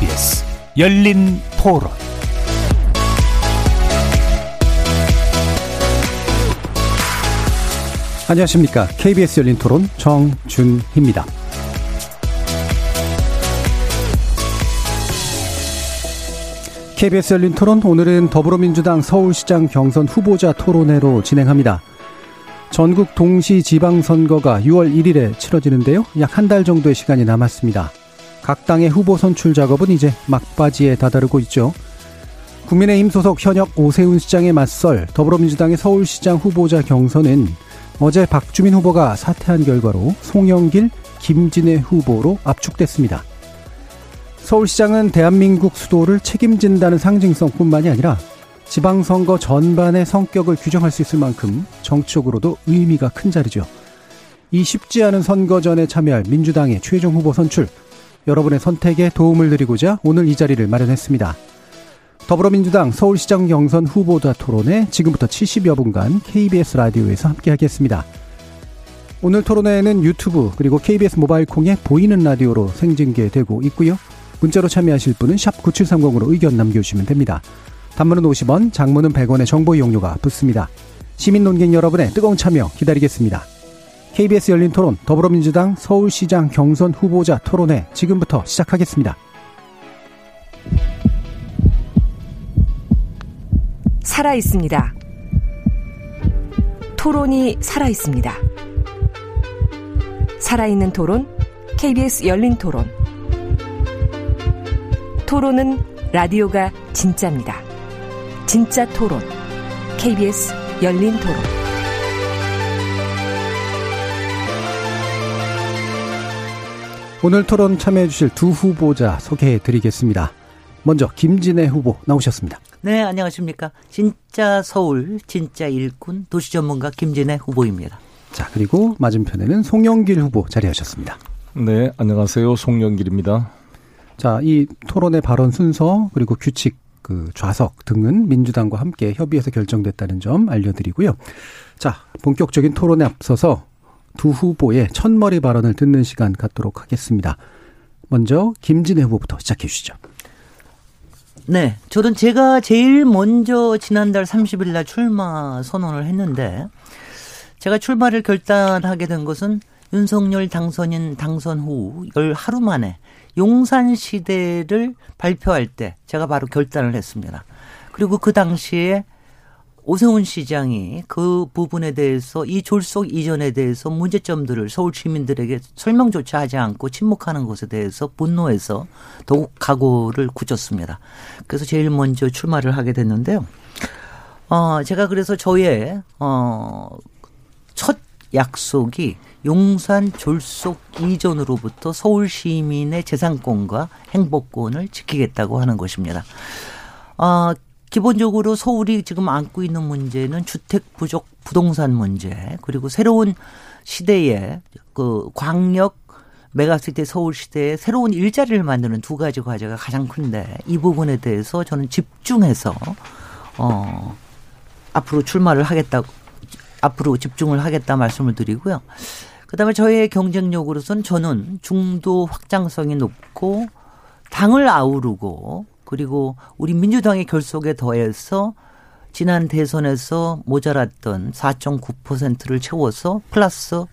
[0.00, 0.44] KBS
[0.78, 1.90] 열린 토론
[8.28, 8.86] 안녕하십니까.
[8.96, 11.24] KBS 열린 토론 정준희입니다.
[16.96, 21.80] KBS 열린 토론 오늘은 더불어민주당 서울시장 경선 후보자 토론회로 진행합니다.
[22.70, 26.04] 전국 동시 지방선거가 6월 1일에 치러지는데요.
[26.20, 27.90] 약 한 달 정도의 시간이 남았습니다.
[28.50, 31.72] 각 당의 후보 선출 작업은 이제 막바지에 다다르고 있죠.
[32.66, 37.46] 국민의힘 소속 현역 오세훈 시장에 맞설 더불어민주당의 서울시장 후보자 경선은
[38.00, 40.90] 어제 박주민 후보가 사퇴한 결과로 송영길,
[41.20, 43.22] 김진애 후보로 압축됐습니다.
[44.38, 48.18] 서울시장은 대한민국 수도를 책임진다는 상징성뿐만이 아니라
[48.68, 53.64] 지방선거 전반의 성격을 규정할 수 있을 만큼 정치적으로도 의미가 큰 자리죠.
[54.50, 57.68] 이 쉽지 않은 선거전에 참여할 민주당의 최종 후보 선출,
[58.26, 61.36] 여러분의 선택에 도움을 드리고자 오늘 이 자리를 마련했습니다.
[62.26, 68.04] 더불어민주당 서울시장 경선 후보자 토론회 지금부터 70여 분간 KBS 라디오에서 함께하겠습니다.
[69.22, 73.98] 오늘 토론회는 유튜브 그리고 KBS 모바일 콩에 보이는 라디오로 생중계되고 있고요.
[74.40, 77.42] 문자로 참여하실 분은 9730으로 의견 남겨주시면 됩니다.
[77.96, 80.68] 단문은 50원, 장문은 100원의 정보 이용료가 붙습니다.
[81.16, 83.42] 시민 논객 여러분의 뜨거운 참여 기다리겠습니다.
[84.14, 89.16] KBS 열린 토론 더불어민주당 서울시장 경선 후보자 토론회 지금부터 시작하겠습니다.
[94.02, 94.94] 살아 있습니다.
[96.96, 98.34] 토론이 살아 있습니다.
[100.38, 101.26] 살아있는 토론,
[101.78, 102.90] KBS 열린 토론.
[105.26, 105.78] 토론은
[106.12, 107.62] 라디오가 진짜입니다.
[108.46, 109.20] 진짜 토론.
[109.96, 111.69] KBS 열린 토론.
[117.22, 120.32] 오늘 토론 참여해 주실 두 후보자 소개해 드리겠습니다.
[120.84, 122.58] 먼저 김진애 후보 나오셨습니다.
[122.80, 123.72] 네, 안녕하십니까.
[123.90, 127.98] 진짜 서울, 진짜 일꾼, 도시 전문가 김진애 후보입니다.
[128.32, 131.18] 자, 그리고 맞은편에는 송영길 후보 자리하셨습니다.
[131.56, 132.56] 네, 안녕하세요.
[132.56, 133.50] 송영길입니다.
[134.16, 140.48] 자, 이 토론의 발언 순서 그리고 규칙 그 좌석 등은 민주당과 함께 협의해서 결정됐다는 점
[140.48, 141.16] 알려드리고요.
[141.78, 143.66] 자, 본격적인 토론에 앞서서
[144.16, 147.36] 두 후보의 첫머리 발언을 듣는 시간 갖도록 하겠습니다.
[148.08, 149.94] 먼저 김진애 후보부터 시작해 주시죠.
[151.46, 151.76] 네.
[151.88, 156.66] 저는 제가 제일 먼저 지난달 30일 날 출마 선언을 했는데
[157.58, 159.60] 제가 출마를 결단하게 된 것은
[159.92, 162.96] 윤석열 당선인 당선 후 열 하루 만에
[163.36, 167.44] 용산 시대를 발표할 때 제가 바로 결단을 했습니다.
[167.92, 169.04] 그리고 그 당시에
[169.90, 176.90] 오세훈 시장이 그 부분에 대해서 이 졸속 이전에 대해서 문제점들을 서울 시민들에게 설명조차 하지 않고
[176.90, 178.86] 침묵하는 것에 대해서 분노해서
[179.26, 181.00] 더욱 각오를 굳혔습니다.
[181.48, 183.44] 그래서 제일 먼저 출마를 하게 됐는데요.
[184.48, 186.88] 어, 제가 그래서 저의, 어,
[187.74, 187.98] 첫
[188.32, 196.22] 약속이 용산 졸속 이전으로부터 서울 시민의 재산권과 행복권을 지키겠다고 하는 것입니다.
[197.18, 197.54] 어,
[197.90, 203.34] 기본적으로 서울이 지금 안고 있는 문제는 주택 부족 부동산 문제 그리고 새로운
[203.84, 204.60] 시대에
[204.92, 205.98] 그 광역
[206.52, 211.88] 메가시티 서울 시대에 새로운 일자리를 만드는 두 가지 과제가 가장 큰데 이 부분에 대해서 저는
[211.90, 212.74] 집중해서
[213.58, 214.16] 어
[214.92, 216.02] 앞으로 출마를 하겠다
[216.80, 218.80] 앞으로 집중을 하겠다 말씀을 드리고요.
[219.46, 223.66] 그다음에 저의 경쟁력으로서는 저는 중도 확장성이 높고
[224.30, 228.54] 당을 아우르고 그리고 우리 민주당의 결속에 더해서
[229.12, 233.84] 지난 대선에서 모자랐던 4.9%를 채워서 플러스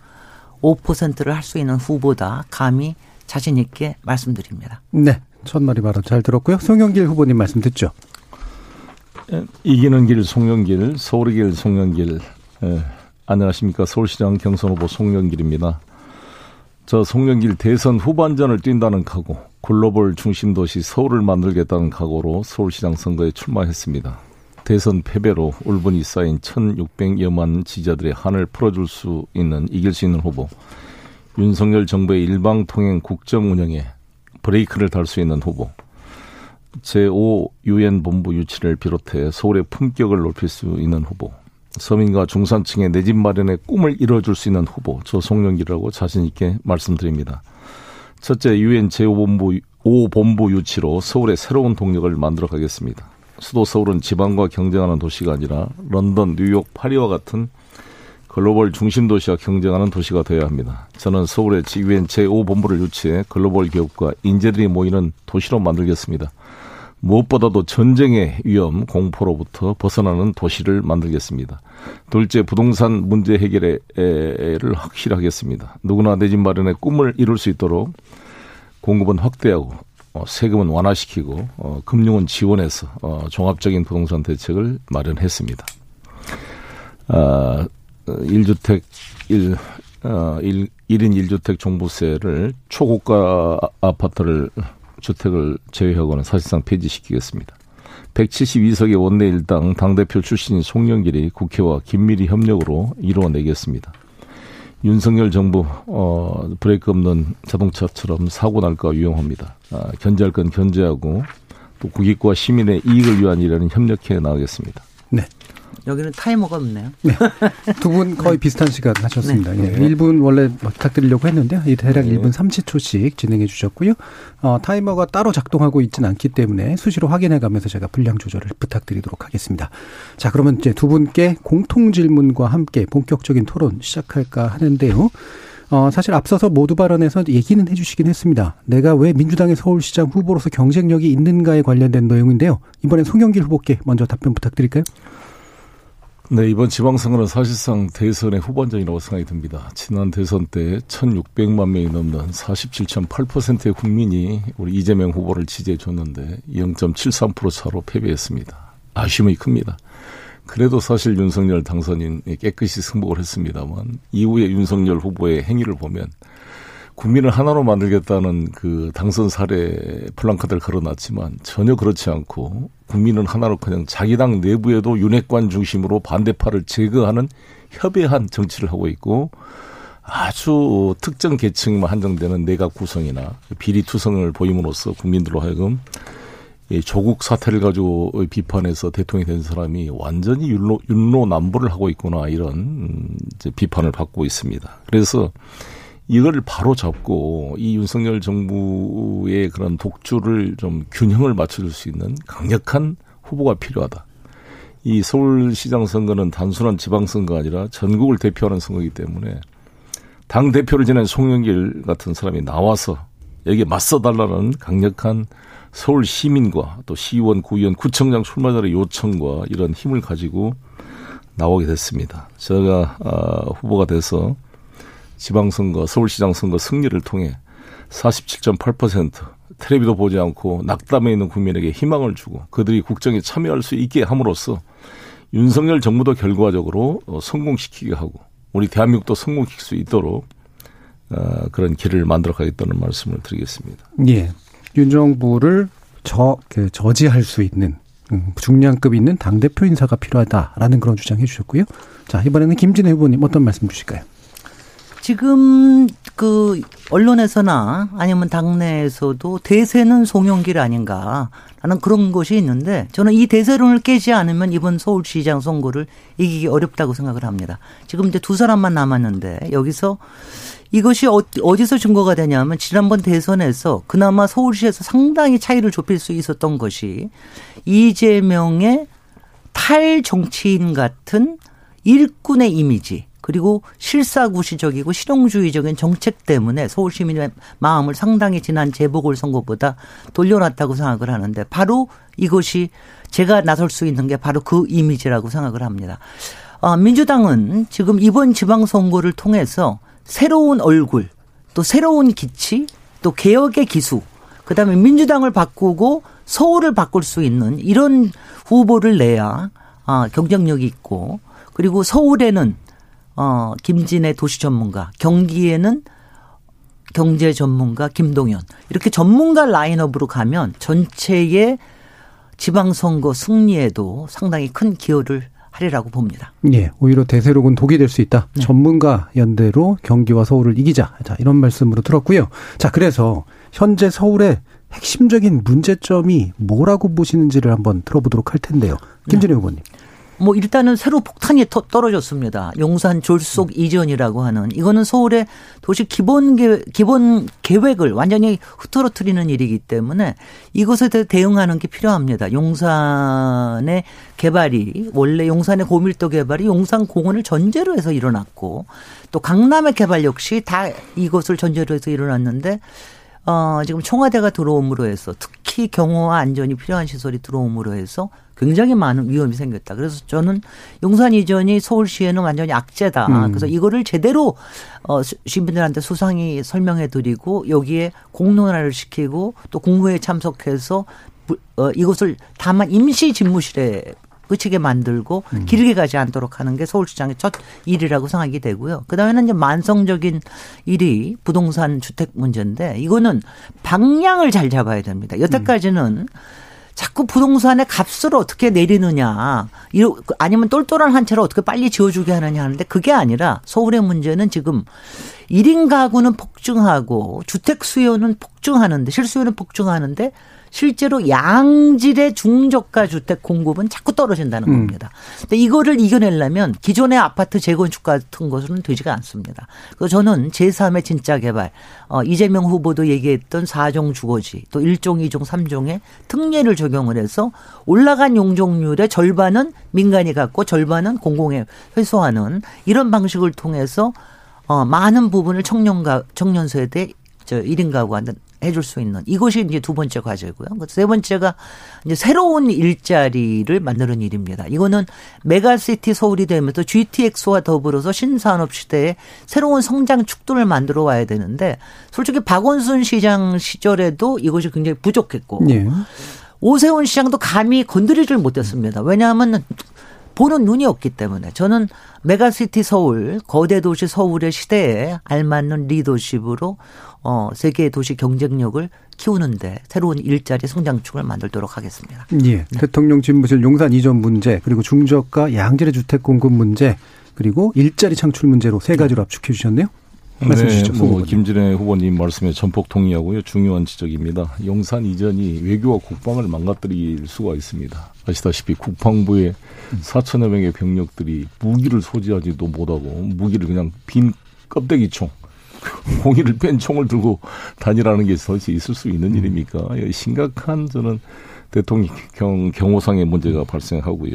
[0.62, 2.94] 5%를 할 수 있는 후보다 감히
[3.26, 4.80] 자신 있게 말씀드립니다.
[4.90, 5.20] 네.
[5.44, 6.58] 첫머리 발언 잘 들었고요.
[6.58, 7.90] 송영길 후보님 말씀 듣죠.
[9.64, 12.20] 이기는 길 송영길, 서울의 길 송영길.
[12.62, 12.84] 예,
[13.26, 13.86] 안녕하십니까.
[13.86, 15.80] 서울시장 경선 후보 송영길입니다.
[16.86, 24.18] 저 송영길 대선 후반전을 뛴다는 각오, 글로벌 중심 도시 서울을 만들겠다는 각오로 서울시장 선거에 출마했습니다.
[24.64, 30.48] 대선 패배로 울분이 쌓인 1,600여만 지지자들의 한을 풀어줄 수 있는 이길 수 있는 후보.
[31.38, 33.84] 윤석열 정부의 일방 통행 국정 운영에
[34.42, 35.70] 브레이크를 달 수 있는 후보.
[36.82, 41.32] 제5 유엔 본부 유치를 비롯해 서울의 품격을 높일 수 있는 후보.
[41.72, 47.42] 서민과 중산층의 내 집 마련의 꿈을 이뤄줄 수 있는 후보 저 송영길이라고 자신 있게 말씀드립니다.
[48.20, 53.06] 첫째 유엔 제5본부 5본부 유치로 서울의 새로운 동력을 만들어 가겠습니다.
[53.40, 57.48] 수도 서울은 지방과 경쟁하는 도시가 아니라 런던, 뉴욕, 파리와 같은
[58.26, 60.88] 글로벌 중심 도시와 경쟁하는 도시가 되어야 합니다.
[60.96, 66.30] 저는 서울에 지구엔 제5본부를 유치해 글로벌 기업과 인재들이 모이는 도시로 만들겠습니다.
[67.00, 71.60] 무엇보다도 전쟁의 위험, 공포로부터 벗어나는 도시를 만들겠습니다.
[72.10, 73.80] 둘째, 부동산 문제 해결을
[74.74, 75.78] 확실하겠습니다.
[75.82, 77.92] 누구나 내 집 마련의 꿈을 이룰 수 있도록
[78.80, 79.72] 공급은 확대하고
[80.14, 85.66] 어, 세금은 완화시키고 어, 금융은 지원해서 어, 종합적인 부동산 대책을 마련했습니다.
[87.08, 87.66] 아,
[88.06, 88.82] 1주택
[89.28, 89.56] 1,
[90.04, 94.50] 어, 1, 1인 1주택 종부세를 초고가 아파트를
[95.00, 97.56] 주택을 제외하고는 사실상 폐지시키겠습니다.
[98.14, 103.92] 172석의 원내 일당 당대표 출신인 송영길이 국회와 긴밀히 협력으로 이루어내겠습니다.
[104.84, 109.56] 윤석열 정부 어 브레이크 없는 자동차처럼 사고 날까 위험합니다.
[109.72, 111.24] 아, 견제할 건 견제하고
[111.80, 114.82] 또 국익과 시민의 이익을 위한 일에는 협력해 나가겠습니다.
[115.10, 115.22] 네.
[115.86, 116.90] 여기는 타이머가 없네요.
[117.02, 117.14] 네.
[117.80, 119.52] 두 분 거의 비슷한 시간 하셨습니다.
[119.52, 119.72] 네.
[119.74, 119.78] 예.
[119.78, 121.62] 1분 원래 부탁드리려고 했는데요.
[121.66, 122.16] 이 대략 네.
[122.16, 123.94] 1분 30초씩 진행해 주셨고요.
[124.42, 129.70] 어, 타이머가 따로 작동하고 있지는 않기 때문에 수시로 확인해 가면서 제가 분량 조절을 부탁드리도록 하겠습니다.
[130.16, 135.10] 자, 그러면 이제 두 분께 공통 질문과 함께 본격적인 토론 시작할까 하는데요.
[135.70, 138.54] 어, 사실 앞서서 모두 발언에서 얘기는 해주시긴 했습니다.
[138.64, 142.60] 내가 왜 민주당의 서울시장 후보로서 경쟁력이 있는가에 관련된 내용인데요.
[142.84, 144.84] 이번엔 송영길 후보께 먼저 답변 부탁드릴까요?
[146.30, 149.70] 네, 이번 지방선거는 사실상 대선의 후반전이라고 생각이 듭니다.
[149.74, 157.82] 지난 대선 때 1,600만 명이 넘는 47.8%의 국민이 우리 이재명 후보를 지지해 줬는데 0.73% 차로
[157.86, 158.72] 패배했습니다.
[158.92, 159.78] 아쉬움이 큽니다.
[160.44, 166.08] 그래도 사실 윤석열 당선인이 깨끗이 승복을 했습니다만 이후에 윤석열 후보의 행위를 보면
[166.98, 174.16] 국민을 하나로 만들겠다는 그 당선 사례 플랑카드를 걸어놨지만 전혀 그렇지 않고 국민은 하나로 그냥 자기
[174.16, 177.28] 당 내부에도 윤핵관 중심으로 반대파를 제거하는
[177.70, 179.30] 협의한 정치를 하고 있고
[180.02, 185.78] 아주 특정 계층만 한정되는 내각 구성이나 비리 투성을 보임으로써 국민들로 하여금
[186.68, 193.16] 이 조국 사태를 가지고 비판해서 대통령이 된 사람이 완전히 율로, 율로 남부를 하고 있구나 이런
[193.36, 194.68] 이제 비판을 받고 있습니다.
[194.86, 195.30] 그래서
[196.08, 203.54] 이걸 바로 잡고 이 윤석열 정부의 그런 독주를 좀 균형을 맞춰줄 수 있는 강력한 후보가
[203.54, 204.06] 필요하다.
[204.84, 209.38] 이 서울시장 선거는 단순한 지방선거가 아니라 전국을 대표하는 선거이기 때문에
[210.28, 212.98] 당 대표를 지낸 송영길 같은 사람이 나와서
[213.46, 215.26] 여기에 맞서달라는 강력한
[215.72, 220.54] 서울 시민과 또 시의원, 구의원, 구청장 출마자의 요청과 이런 힘을 가지고
[221.34, 222.28] 나오게 됐습니다.
[222.36, 224.34] 제가 아, 후보가 돼서
[225.18, 227.36] 지방선거, 서울시장 선거 승리를 통해
[227.90, 229.12] 47.8%
[229.58, 234.60] 텔레비도 보지 않고 낙담해 있는 국민에게 희망을 주고 그들이 국정에 참여할 수 있게 함으로써
[235.34, 238.14] 윤석열 정부도 결과적으로 어, 성공시키게 하고
[238.52, 240.26] 우리 대한민국도 성공시킬 수 있도록
[241.10, 243.84] 어, 그런 길을 만들어 가겠다는 말씀을 드리겠습니다.
[244.08, 244.30] 예.
[244.76, 245.68] 윤 정부를
[246.04, 247.76] 저, 그, 저지할 수 있는
[248.12, 251.64] 음, 중량급 있는 당대표 인사가 필요하다라는 그런 주장해 주셨고요.
[252.06, 254.02] 자, 이번에는 김진애 후보님 어떤 말씀 주실까요?
[255.08, 256.60] 지금 그
[256.90, 264.76] 언론에서나 아니면 당내에서도 대세는 송영길 아닌가라는 그런 것이 있는데 저는 이 대세론을 깨지 않으면 이번
[264.76, 265.86] 서울시장 선거를
[266.18, 267.58] 이기기 어렵다고 생각을 합니다.
[267.86, 269.96] 지금 이제 두 사람만 남았는데 여기서
[270.72, 277.08] 이것이 어, 어디서 증거가 되냐면 지난번 대선에서 그나마 서울시에서 상당히 차이를 좁힐 수 있었던 것이
[277.64, 278.86] 이재명의
[279.54, 281.38] 탈 정치인 같은
[281.84, 289.76] 일꾼의 이미지 그리고 실사구시적이고 실용주의적인 정책 때문에 서울 시민의 마음을 상당히 지난 재보궐선거보다
[290.14, 292.70] 돌려놨다고 생각을 하는데 바로 이것이
[293.10, 295.98] 제가 나설 수 있는 게 바로 그 이미지라고 생각을 합니다.
[296.62, 301.10] 아, 민주당은 지금 이번 지방선거를 통해서 새로운 얼굴,
[301.52, 302.66] 또 새로운 기치,
[303.02, 304.00] 또 개혁의 기수,
[304.46, 308.10] 그 다음에 민주당을 바꾸고 서울을 바꿀 수 있는 이런
[308.46, 309.50] 후보를 내야
[309.84, 311.20] 아, 경쟁력이 있고
[311.52, 312.56] 그리고 서울에는
[313.20, 315.82] 어, 김진애 도시 전문가, 경기에는
[316.94, 321.58] 경제 전문가 김동연 이렇게 전문가 라인업으로 가면 전체의
[322.36, 326.32] 지방선거 승리에도 상당히 큰 기여를 하리라고 봅니다.
[326.52, 328.28] 예, 오히려 대세록은 독이 될 수 있다.
[328.34, 328.40] 네.
[328.40, 330.94] 전문가 연대로 경기와 서울을 이기자.
[331.04, 332.28] 자, 이런 말씀으로 들었고요.
[332.58, 334.38] 자, 그래서 현재 서울의
[334.72, 338.76] 핵심적인 문제점이 뭐라고 보시는지를 한번 들어보도록 할 텐데요.
[339.10, 339.34] 김진애 네.
[339.34, 339.58] 후보님.
[340.20, 342.52] 뭐 일단은 새로 폭탄이 터, 떨어졌습니다.
[342.58, 345.26] 용산 졸속 이전이라고 하는 이거는 서울의
[345.62, 350.14] 도시 기본 계 기본 계획을 완전히 흐트러뜨리는 일이기 때문에
[350.52, 352.32] 이것에 대해 대응하는 게 필요합니다.
[352.32, 353.84] 용산의
[354.16, 358.66] 개발이 원래 용산의 고밀도 개발이 용산 공원을 전제로 해서 일어났고
[359.10, 362.60] 또 강남의 개발 역시 다 이것을 전제로 해서 일어났는데
[363.28, 368.08] 어, 지금 청와대가 들어옴으로 해서 특히 경호와 안전이 필요한 시설이 들어옴으로 해서
[368.38, 369.74] 굉장히 많은 위험이 생겼다.
[369.74, 370.40] 그래서 저는
[370.82, 373.06] 용산 이전이 서울시에는 완전히 악재다.
[373.08, 373.28] 음.
[373.28, 374.34] 그래서 이거를 제대로
[374.84, 380.86] 어, 시민들한테 수상히 설명해 드리고 여기에 공론화를 시키고 또 국무회에 참석해서
[381.56, 383.92] 어, 이것을 다만 임시 집무실에
[384.28, 385.44] 그치게 만들고 음.
[385.46, 387.32] 길게 가지 않도록 하는 게 서울시장의 첫
[387.64, 388.84] 일이라고 생각이 되고요.
[388.86, 390.20] 그다음에는 이제 만성적인
[390.66, 393.22] 일이 부동산 주택 문제인데 이거는
[393.62, 395.18] 방향을 잘 잡아야 됩니다.
[395.18, 396.06] 여태까지는 음.
[396.78, 399.48] 자꾸 부동산의 값을 어떻게 내리느냐,
[400.20, 404.62] 아니면 똘똘한 한 채를 어떻게 빨리 지어주게 하느냐 하는데 그게 아니라 서울의 문제는 지금
[405.28, 410.12] 1인 가구는 폭증하고 주택 수요는 폭증하는데 실수요는 폭증하는데
[410.58, 414.66] 실제로 양질의 중저가 주택 공급은 자꾸 떨어진다는 음.
[414.66, 414.90] 겁니다.
[415.20, 419.46] 근데 이거를 이겨내려면 기존의 아파트 재건축 같은 것은 되지가 않습니다.
[419.76, 421.52] 그래서 저는 제3의 진짜 개발,
[421.86, 427.30] 어, 이재명 후보도 얘기했던 4종 주거지, 또 1종, 2종, 3종의 특례를 적용을 해서
[427.64, 431.44] 올라간 용적률의 절반은 민간이 갖고 절반은 공공에
[431.76, 433.92] 회수하는 이런 방식을 통해서
[434.48, 436.88] 어, 많은 부분을 청년가, 청년 세대,
[437.24, 440.48] 저 1인 가구한테 해줄 수 있는 이것이 이제 두 번째 과제고요.
[440.68, 441.34] 세 번째가
[441.84, 444.46] 이제 새로운 일자리를 만드는 일입니다.
[444.48, 444.86] 이거는
[445.24, 451.58] 메가시티 서울이 되면서 GTX와 더불어서 신산업 시대에 새로운 성장 축도를 만들어 와야 되는데
[451.90, 455.68] 솔직히 박원순 시장 시절에도 이것이 굉장히 부족했고 네.
[456.40, 458.82] 오세훈 시장도 감히 건드리질 못했습니다.
[458.82, 459.44] 왜냐하면
[460.14, 461.68] 보는 눈이 없기 때문에 저는
[462.02, 466.56] 메가시티 서울, 거대 도시 서울의 시대에 알맞는 리더십으로
[467.02, 472.06] 어, 세계 도시 경쟁력을 키우는데 새로운 일자리 성장축을 만들도록 하겠습니다.
[472.24, 472.36] 예.
[472.36, 472.44] 네.
[472.58, 476.76] 대통령 집무실 용산 이전 문제, 그리고 중저가 양질의 주택 공급 문제,
[477.14, 479.66] 그리고 일자리 창출 문제로 세 가지로 압축해 주셨네요.
[480.20, 480.72] 말씀 주시죠.
[480.72, 483.22] 네, 뭐 김진애 후보님 말씀에 전폭 동의하고요.
[483.22, 484.34] 중요한 지적입니다.
[484.44, 487.92] 용산 이전이 외교와 국방을 망가뜨릴 수가 있습니다.
[488.06, 489.34] 아시다시피 국방부에
[489.82, 494.12] 4천여 명의 병력들이 무기를 소지하지도 못하고 무기를 그냥 빈
[494.48, 495.08] 껍데기총
[496.02, 497.20] 공기를 뺀 총을 들고
[497.58, 499.68] 다니라는 게 도대체 있을 수 있는 일입니까?
[499.92, 501.00] 심각한 저는
[501.50, 504.12] 대통령 경호상의 문제가 발생하고요.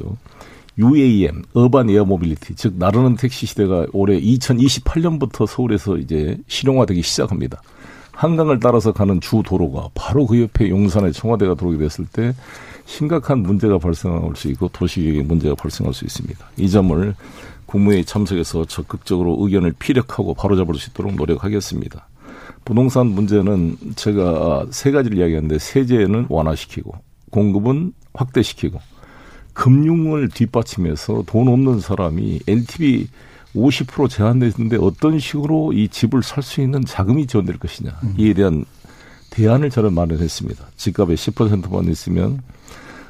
[0.77, 7.61] UAM, Urban Air Mobility, 즉 나르는 택시 시대가 올해 2028년부터 서울에서 이제 실용화되기 시작합니다.
[8.11, 12.33] 한강을 따라서 가는 주 도로가 바로 그 옆에 용산에 청와대가 들어오게 됐을 때
[12.85, 16.45] 심각한 문제가 발생할 수 있고 도시계획의 문제가 발생할 수 있습니다.
[16.57, 17.15] 이 점을
[17.65, 22.07] 국무회의 참석해서 적극적으로 의견을 피력하고 바로잡을 수 있도록 노력하겠습니다.
[22.65, 26.93] 부동산 문제는 제가 세 가지를 이야기했는데 세제는 완화시키고
[27.31, 28.79] 공급은 확대시키고
[29.53, 33.07] 금융을 뒷받침해서 돈 없는 사람이 LTV
[33.55, 38.15] 50% 제한돼 있는데 어떤 식으로 이 집을 살 수 있는 자금이 지원될 것이냐 음.
[38.17, 38.65] 이에 대한
[39.33, 40.63] 대안을 저는 마련했습니다.
[40.77, 42.39] 집값의 10%만 있으면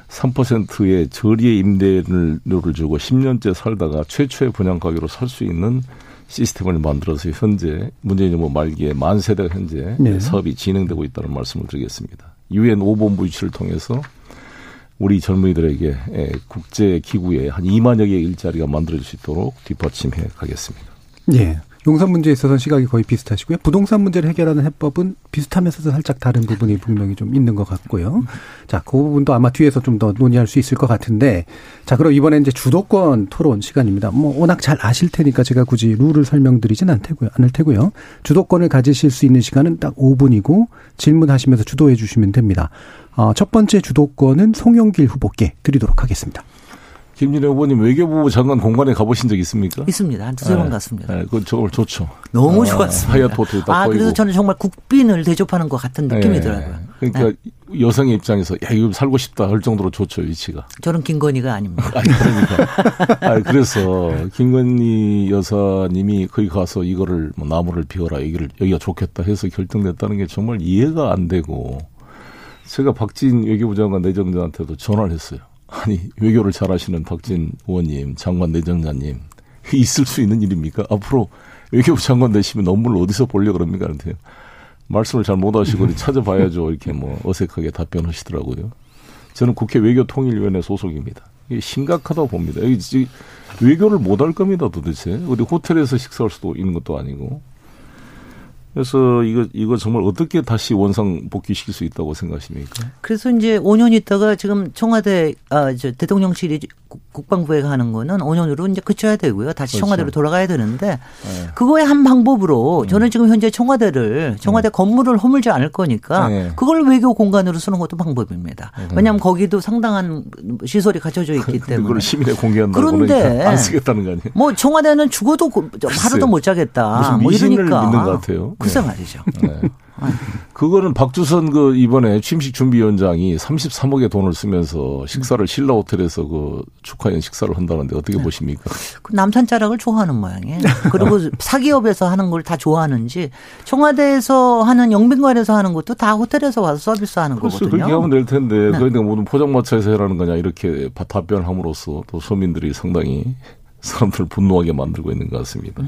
[0.08, 5.82] 3%의 저리의 임대료를 주고 10년째 살다가 최초의 분양 가격으로 살 수 있는
[6.28, 10.18] 시스템을 만들어서 현재 문재인 정부 말기에 만 세대가 현재 네.
[10.18, 12.34] 사업이 진행되고 있다는 말씀을 드리겠습니다.
[12.52, 14.00] 유엔 5본부 유치를 통해서
[14.98, 20.86] 우리 젊은이들에게 국제 기구에 한 2만여 개의 일자리가 만들어질 수 있도록 뒷받침해 가겠습니다.
[21.34, 21.60] 예.
[21.86, 23.58] 용산 문제에 있어서는 시각이 거의 비슷하시고요.
[23.62, 28.24] 부동산 문제를 해결하는 해법은 비슷하면서도 살짝 다른 부분이 분명히 좀 있는 것 같고요.
[28.66, 31.44] 자, 그 부분도 아마 뒤에서 좀 더 논의할 수 있을 것 같은데,
[31.86, 34.10] 자, 그럼 이번에 이제 주도권 토론 시간입니다.
[34.10, 37.92] 뭐 워낙 잘 아실 테니까 제가 굳이 룰을 설명드리진 않테고요, 않을 테고요.
[38.24, 42.70] 주도권을 가지실 수 있는 시간은 딱 5분이고 질문하시면서 주도해 주시면 됩니다.
[43.14, 46.42] 어, 첫 번째 주도권은 송영길 후보께 드리도록 하겠습니다.
[47.14, 49.84] 김진애 후보님 외교부 장관 공간에 가보신 적 있습니까?
[49.86, 50.26] 있습니다.
[50.26, 50.70] 한 두세 번 네.
[50.70, 51.14] 갔습니다.
[51.14, 52.08] 네, 그건 정말 좋죠.
[52.32, 53.12] 너무 아, 좋았습니다.
[53.14, 53.98] 하얏 호텔 딱 아, 보이고.
[53.98, 56.40] 그래서 저는 정말 국빈을 대접하는 것 같은 느낌이 네.
[56.40, 56.74] 들어요.
[56.98, 57.80] 그러니까 네.
[57.80, 60.66] 여성의 입장에서 야 이거 살고 싶다 할 정도로 좋죠 위치가.
[60.82, 61.90] 저는 김건희가 아닙니다.
[61.94, 63.30] 아니 그러니까.
[63.30, 70.18] 아니, 그래서 김건희 여사님이 거기 가서 이거를 뭐 나무를 비워라 여기를 여기가 좋겠다 해서 결정됐다는
[70.18, 71.78] 게 정말 이해가 안 되고
[72.66, 75.40] 제가 박진 외교부 장관 내정자한테도 전화를 했어요.
[75.82, 79.20] 아니 외교를 잘하시는 박진 의원님, 장관 내정자님
[79.72, 80.84] 있을 수 있는 일입니까?
[80.90, 81.28] 앞으로
[81.72, 83.86] 외교부 장관 되시면 논문을 어디서 보려 그럽니까?
[83.86, 84.12] 그런데
[84.86, 86.70] 말씀을 잘 못하시고 찾아봐야죠.
[86.70, 88.70] 이렇게 뭐 어색하게 답변하시더라고요.
[89.32, 91.24] 저는 국회 외교통일위원회 소속입니다.
[91.50, 92.62] 이게 심각하다고 봅니다.
[92.62, 92.78] 여기
[93.60, 95.20] 외교를 못할 겁니다, 도대체.
[95.28, 97.42] 어디 호텔에서 식사할 수도 있는 것도 아니고.
[98.74, 102.90] 그래서 이거 이거 정말 어떻게 다시 원상 복귀시킬 수 있다고 생각하십니까?
[103.00, 106.58] 그래서 이제 5년 있다가 지금 청와대 아저 대통령실이
[107.12, 109.52] 국방부에 가는 거는 5년으로 이제 그쳐야 되고요.
[109.52, 109.86] 다시 그렇죠.
[109.86, 111.48] 청와대로 돌아가야 되는데 네.
[111.54, 112.88] 그거의 한 방법으로 음.
[112.88, 114.72] 저는 지금 현재 청와대를 청와대 네.
[114.72, 116.52] 건물을 허물지 않을 거니까 네.
[116.56, 118.72] 그걸 외교 공간으로 쓰는 것도 방법입니다.
[118.76, 118.88] 네.
[118.94, 120.24] 왜냐하면 거기도 상당한
[120.64, 124.24] 시설이 갖춰져 있기 때문에 그걸 시민에 공개한다고 그런데 안 쓰겠다는 거 아니에요?
[124.34, 125.50] 뭐 청와대는 죽어도
[125.88, 127.18] 하루도 못 자겠다.
[127.22, 128.54] 뭐 이러니까 믿는 것 같아요.
[128.58, 129.22] 글쎄 말이죠.
[130.02, 130.08] 네.
[130.52, 137.56] 그거는 박주선 그 이번에 취임식 준비위원장이 33억의 돈을 쓰면서 식사를 신라 호텔에서 그 축하연 식사를
[137.56, 138.22] 한다는데 어떻게 네.
[138.22, 138.62] 보십니까?
[139.02, 140.60] 그 남산 자락을 좋아하는 모양이에요.
[140.92, 143.30] 그리고 사기업에서 하는 걸 다 좋아하는지
[143.64, 147.70] 청와대에서 하는 영빈관에서 하는 것도 다 호텔에서 와서 서비스하는 거거든요.
[147.70, 148.78] 그렇게 하면 될 텐데 네.
[148.78, 153.34] 그런데 모든 포장마차에서 해라는 거냐 이렇게 답변함으로써 또 서민들이 상당히
[153.84, 155.82] 사람들을 분노하게 만들고 있는 것 같습니다.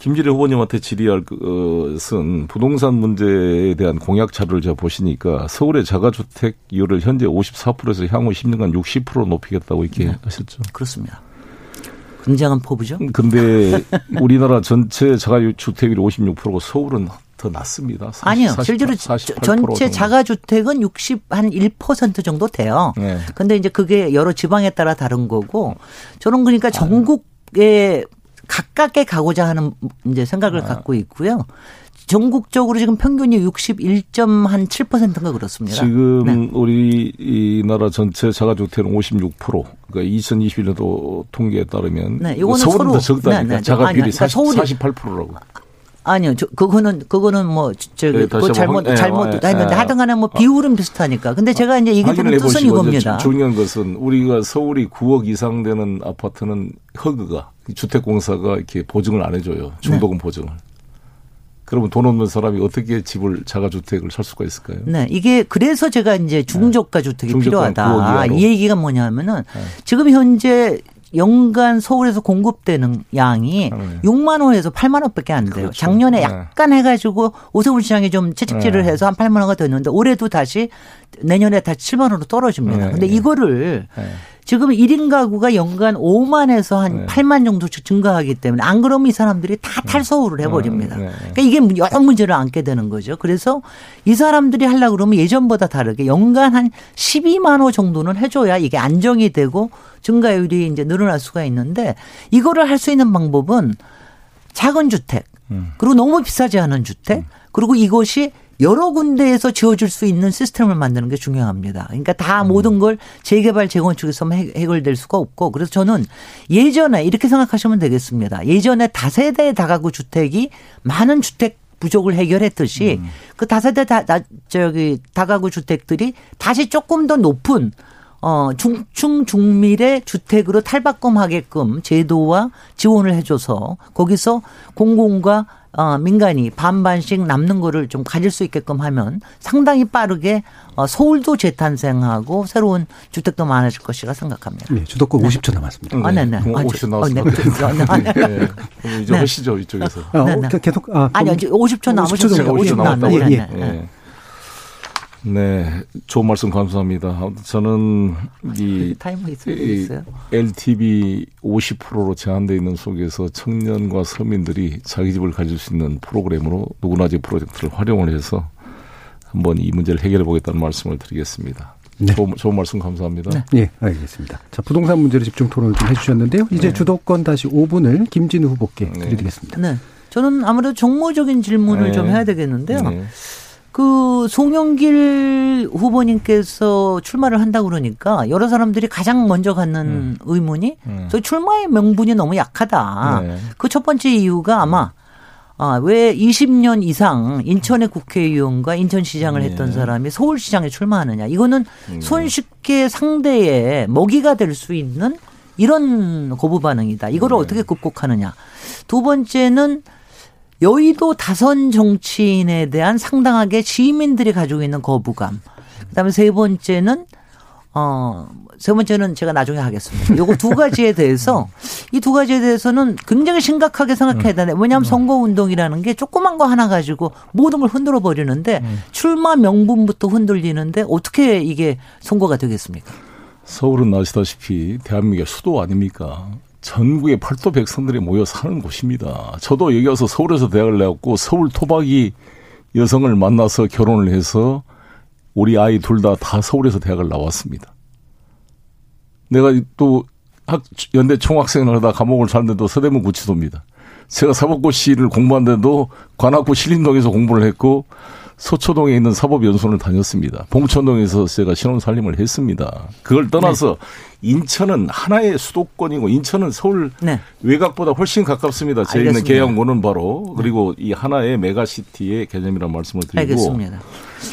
[0.00, 7.26] 김진애 후보님한테 질의할 것은 부동산 문제에 대한 공약 자료를 제가 보시니까 서울의 자가주택 이율을 현재
[7.26, 10.16] 54%에서 향후 10년간 60% 높이겠다고 이렇게 네.
[10.22, 10.62] 하셨죠.
[10.72, 11.22] 그렇습니다.
[12.24, 12.98] 굉장한 포부죠.
[13.12, 13.82] 근데
[14.20, 17.08] 우리나라 전체 자가주택률이 56%고 서울은
[17.44, 18.06] 더 낮습니다.
[18.06, 18.48] 40, 아니요.
[18.48, 22.94] 40, 실제로 48, 전체 자가주택은 60한 1% 정도 돼요.
[22.96, 23.18] 네.
[23.34, 25.74] 근데 이제 그게 여러 지방에 따라 다른 거고
[26.20, 28.04] 저는 그러니까 전국에
[28.48, 29.72] 가깝게 가고자 하는
[30.06, 30.64] 이제 생각을 아.
[30.64, 31.44] 갖고 있고요.
[32.06, 35.76] 전국적으로 지금 평균이 61.7%인가 그렇습니다.
[35.76, 36.50] 지금 네.
[36.52, 39.32] 우리나라 전체 자가주택은 56%.
[39.90, 43.62] 그러니까 2021년도 통계에 따르면 네, 이거는 서울은 서로, 더 적다니까 네, 네.
[43.62, 45.34] 자가 비율이 그러니까 40, 48%라고.
[46.04, 49.74] 아니요, 저, 그거는 그거는 뭐 저기 네, 그 잘못 네, 잘못 네, 했는데 네.
[49.74, 51.34] 하여튼 간에 뭐 비율은 비슷하니까.
[51.34, 53.16] 근데 제가 이제 얘기드는 뜻은 이겁니다.
[53.16, 59.72] 중요한 것은 우리가 서울이 9억 이상 되는 아파트는 허그가 주택공사가 이렇게 보증을 안 해줘요.
[59.80, 60.22] 중도금 네.
[60.22, 60.48] 보증을.
[61.64, 64.80] 그러면 돈 없는 사람이 어떻게 집을 자가주택을 살 수가 있을까요?
[64.84, 65.06] 네.
[65.08, 68.26] 이게 그래서 제가 이제 중저가 주택이 중저가 필요하다.
[68.26, 69.60] 이 얘기가 뭐냐면은 네.
[69.86, 70.78] 지금 현재
[71.16, 74.00] 연간 서울에서 공급되는 양이 네.
[74.02, 75.54] 6만 원에서 8만 원밖에 안 돼요.
[75.54, 75.72] 그렇죠.
[75.72, 76.22] 작년에 네.
[76.24, 78.92] 약간 해가지고 오세훈 시장이 좀 채찍질을 네.
[78.92, 80.68] 해서 한 8만 원가 됐는데 올해도 다시
[81.22, 82.86] 내년에 다시 7만 원으로 떨어집니다.
[82.86, 82.90] 네.
[82.92, 84.04] 근데 이거를 네.
[84.44, 87.06] 지금 1인 가구가 연간 5만에서 한 네.
[87.06, 89.90] 8만 정도 증가하기 때문에 안 그러면 이 사람들이 다 네.
[89.92, 90.96] 탈서울을 해버립니다.
[90.96, 91.04] 네.
[91.06, 91.12] 네.
[91.32, 93.16] 그러니까 이게 여러 문제를 안게 되는 거죠.
[93.16, 93.62] 그래서
[94.04, 99.70] 이 사람들이 하려고 그러면 예전보다 다르게 연간 한 12만 호 정도는 해줘야 이게 안정이 되고
[100.02, 101.94] 증가율이 이제 늘어날 수가 있는데
[102.30, 103.74] 이거를 할 수 있는 방법은
[104.52, 105.72] 작은 주택 음.
[105.78, 107.24] 그리고 너무 비싸지 않은 주택 음.
[107.52, 111.86] 그리고 이것이 여러 군데에서 지어줄 수 있는 시스템을 만드는 게 중요합니다.
[111.88, 112.48] 그러니까 다 음.
[112.48, 116.04] 모든 걸 재개발 재건축에서만 해결될 수가 없고 그래서 저는
[116.50, 118.46] 예전에 이렇게 생각하시면 되겠습니다.
[118.46, 120.50] 예전에 다세대 다가구 주택이
[120.82, 123.08] 많은 주택 부족을 해결했듯이 음.
[123.36, 127.72] 그 다세대 다, 다 저기 다가구 주택들이 다시 조금 더 높은
[128.26, 134.40] 어, 중충 중밀의 주택으로 탈바꿈하게끔 제도와 지원을 해줘서 거기서
[134.72, 140.42] 공공과 어, 민간이 반반씩 남는 거를 좀 가질 수 있게끔 하면 상당히 빠르게
[140.74, 144.72] 어, 서울도 재탄생하고 새로운 주택도 많아질 것이라 생각합니다.
[144.72, 145.28] 네, 주도권 네.
[145.28, 145.98] 50초 남았습니다.
[145.98, 146.40] 아, 네네.
[146.40, 146.52] 네.
[146.52, 147.66] 50초 남았습니다.
[147.66, 148.02] 어, 네.
[148.04, 148.12] 네.
[148.14, 148.48] 네.
[148.84, 149.02] 네.
[149.02, 149.18] 이제 네.
[149.18, 150.00] 하시죠, 이쪽에서.
[150.12, 150.48] 아, 네, 네.
[150.60, 152.52] 계속, 아, 아니, 이제 50초 남으셨습니다.
[152.52, 153.20] 50초 남았다고.
[153.20, 153.48] 예, 예.
[153.52, 153.88] 네.
[155.26, 155.66] 네,
[156.06, 157.30] 좋은 말씀 감사합니다.
[157.44, 158.14] 저는
[158.58, 158.94] 이,
[159.50, 159.88] 이
[160.32, 167.22] LTV 50%로 제한되어 있는 속에서 청년과 서민들이 자기 집을 가질 수 있는 프로그램으로 누구나 집
[167.22, 168.48] 프로젝트를 활용을 해서
[169.24, 171.74] 한번 이 문제를 해결해 보겠다는 말씀을 드리겠습니다.
[171.98, 172.14] 네.
[172.14, 173.30] 좋은, 좋은 말씀 감사합니다.
[173.30, 173.44] 네.
[173.52, 174.40] 네, 알겠습니다.
[174.50, 176.48] 자, 부동산 문제로 집중 토론을 좀 해주셨는데요.
[176.50, 176.72] 이제 네.
[176.72, 179.08] 주도권 다시 5분을 김진우 후보께 네.
[179.08, 179.60] 드리겠습니다.
[179.60, 179.76] 네.
[180.10, 181.92] 저는 아무래도 정무적인 질문을 네.
[181.92, 182.80] 좀 해야 되겠는데요.
[183.74, 183.84] 네.
[183.84, 190.16] 그 송영길 후보님께서 출마를 한다고 그러니까 여러 사람들이 가장 먼저 갖는 음.
[190.24, 191.08] 의문이 음.
[191.10, 193.20] 저 출마의 명분이 너무 약하다.
[193.26, 193.38] 네.
[193.58, 194.92] 그첫 번째 이유가 아마
[195.56, 199.50] 아, 왜 20년 이상 인천의 국회의원과 인천시장을 네.
[199.50, 201.26] 했던 사람이 서울시장에 출마하느냐.
[201.26, 202.00] 이거는 네.
[202.00, 205.16] 손쉽게 상대의 먹이가 될 수 있는
[205.56, 207.08] 이런 거부 반응이다.
[207.10, 207.42] 이거를 네.
[207.42, 208.34] 어떻게 극복하느냐.
[208.86, 209.82] 두 번째는
[210.64, 215.40] 여의도 다선 정치인에 대한 상당하게 시민들이 가지고 있는 거부감.
[215.90, 217.04] 그다음에 세 번째는
[217.74, 220.16] 어, 세 번째는 제가 나중에 하겠습니다.
[220.16, 221.48] 요거 두 가지에 대해서
[221.92, 226.68] 이 두 가지에 대해서는 굉장히 심각하게 생각해야 되는데 왜냐하면 선거 운동이라는 게 조그만 거 하나
[226.68, 232.90] 가지고 모든 걸 흔들어 버리는데 출마 명분부터 흔들리는데 어떻게 이게 선거가 되겠습니까?
[233.44, 236.28] 서울은 아시다시피 대한민국의 수도 아닙니까?
[236.64, 239.36] 전국의 팔도 백성들이 모여 사는 곳입니다.
[239.40, 242.12] 저도 여기 와서 서울에서 대학을 나왔고 서울 토박이
[242.74, 244.62] 여성을 만나서 결혼을 해서
[245.34, 247.74] 우리 아이 둘 다다 서울에서 대학을 나왔습니다.
[249.28, 250.04] 내가 또
[250.46, 250.62] 학,
[250.94, 253.62] 연대 총학생을 하다 감옥을 살는데도 서대문 구치소입니다.
[254.08, 257.84] 제가 사법고시를 공부하는데도 관악구 신림동에서 공부를 했고
[258.36, 260.46] 서초동에 있는 사법연수원을 다녔습니다.
[260.50, 262.88] 봉천동에서 제가 신혼살림을 했습니다.
[263.02, 264.28] 그걸 떠나서 네.
[264.30, 267.20] 인천은 하나의 수도권이고 인천은 서울 네.
[267.42, 268.84] 외곽보다 훨씬 가깝습니다.
[268.84, 273.80] 제 있는 계양구는 바로 그리고 이 하나의 메가시티의 개념이라는 말씀을 드리고 알겠습니다.